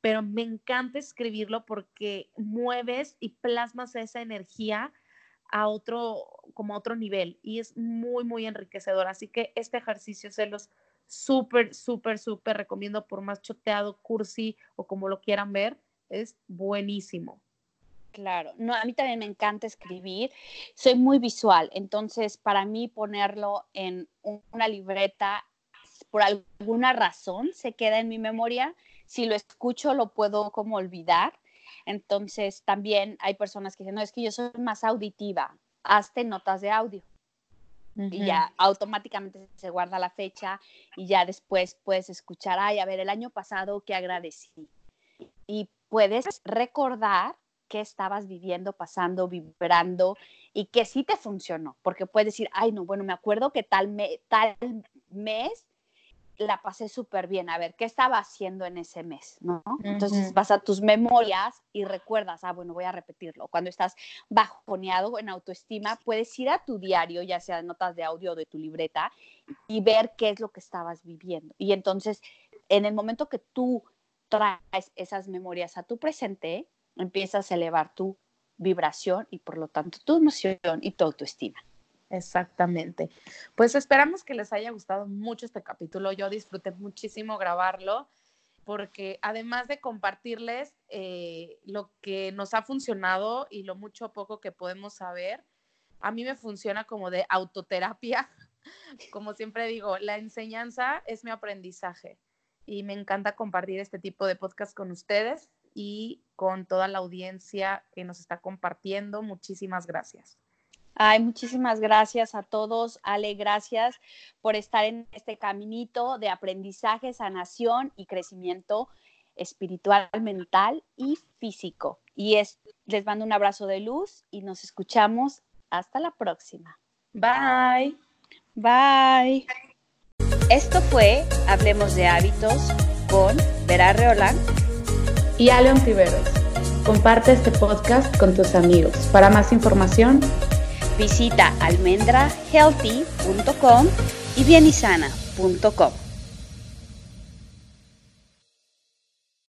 [0.00, 4.92] pero me encanta escribirlo porque mueves y plasmas esa energía
[5.50, 9.06] a otro, como a otro nivel y es muy, muy enriquecedor.
[9.06, 10.70] Así que este ejercicio se los
[11.06, 15.78] súper, súper, súper recomiendo por más choteado, cursi o como lo quieran ver,
[16.08, 17.40] es buenísimo.
[18.12, 20.30] Claro, no, a mí también me encanta escribir,
[20.76, 24.08] soy muy visual, entonces para mí ponerlo en
[24.52, 25.44] una libreta
[26.10, 28.74] por alguna razón se queda en mi memoria,
[29.06, 31.32] si lo escucho lo puedo como olvidar,
[31.86, 36.60] entonces también hay personas que dicen, no, es que yo soy más auditiva, hazte notas
[36.60, 37.02] de audio.
[37.96, 40.60] Y ya automáticamente se guarda la fecha
[40.96, 44.68] y ya después puedes escuchar, ay, a ver, el año pasado que agradecí.
[45.46, 47.36] Y puedes recordar
[47.68, 50.16] qué estabas viviendo, pasando, vibrando
[50.52, 53.96] y que sí te funcionó, porque puedes decir, ay, no, bueno, me acuerdo que tal,
[54.28, 54.56] tal
[55.10, 55.66] mes
[56.38, 59.36] la pasé súper bien, a ver, ¿qué estaba haciendo en ese mes?
[59.40, 59.62] ¿no?
[59.82, 63.48] Entonces vas a tus memorias y recuerdas, ah, bueno, voy a repetirlo.
[63.48, 63.94] Cuando estás
[64.28, 68.46] bajoneado en autoestima, puedes ir a tu diario, ya sea notas de audio o de
[68.46, 69.12] tu libreta,
[69.68, 71.54] y ver qué es lo que estabas viviendo.
[71.58, 72.20] Y entonces,
[72.68, 73.84] en el momento que tú
[74.28, 78.16] traes esas memorias a tu presente, empiezas a elevar tu
[78.56, 81.58] vibración y por lo tanto tu emoción y tu autoestima.
[82.16, 83.10] Exactamente.
[83.54, 86.12] Pues esperamos que les haya gustado mucho este capítulo.
[86.12, 88.08] Yo disfruté muchísimo grabarlo
[88.64, 94.40] porque además de compartirles eh, lo que nos ha funcionado y lo mucho o poco
[94.40, 95.44] que podemos saber,
[96.00, 98.30] a mí me funciona como de autoterapia.
[99.12, 102.18] Como siempre digo, la enseñanza es mi aprendizaje
[102.64, 107.84] y me encanta compartir este tipo de podcast con ustedes y con toda la audiencia
[107.92, 109.22] que nos está compartiendo.
[109.22, 110.38] Muchísimas gracias.
[110.94, 113.00] Ay, muchísimas gracias a todos.
[113.02, 113.96] Ale, gracias
[114.40, 118.88] por estar en este caminito de aprendizaje, sanación y crecimiento
[119.36, 121.98] espiritual, mental y físico.
[122.14, 126.78] Y es, les mando un abrazo de luz y nos escuchamos hasta la próxima.
[127.12, 127.96] Bye.
[128.54, 129.46] Bye.
[130.50, 132.70] Esto fue Hablemos de Hábitos
[133.10, 133.36] con
[133.66, 134.36] Vera Reolán
[135.38, 136.28] y Aleon Tiveros.
[136.84, 138.94] Comparte este podcast con tus amigos.
[139.10, 140.20] Para más información,
[140.96, 143.88] visita almendrahealthy.com
[144.36, 146.03] y bienisana.com.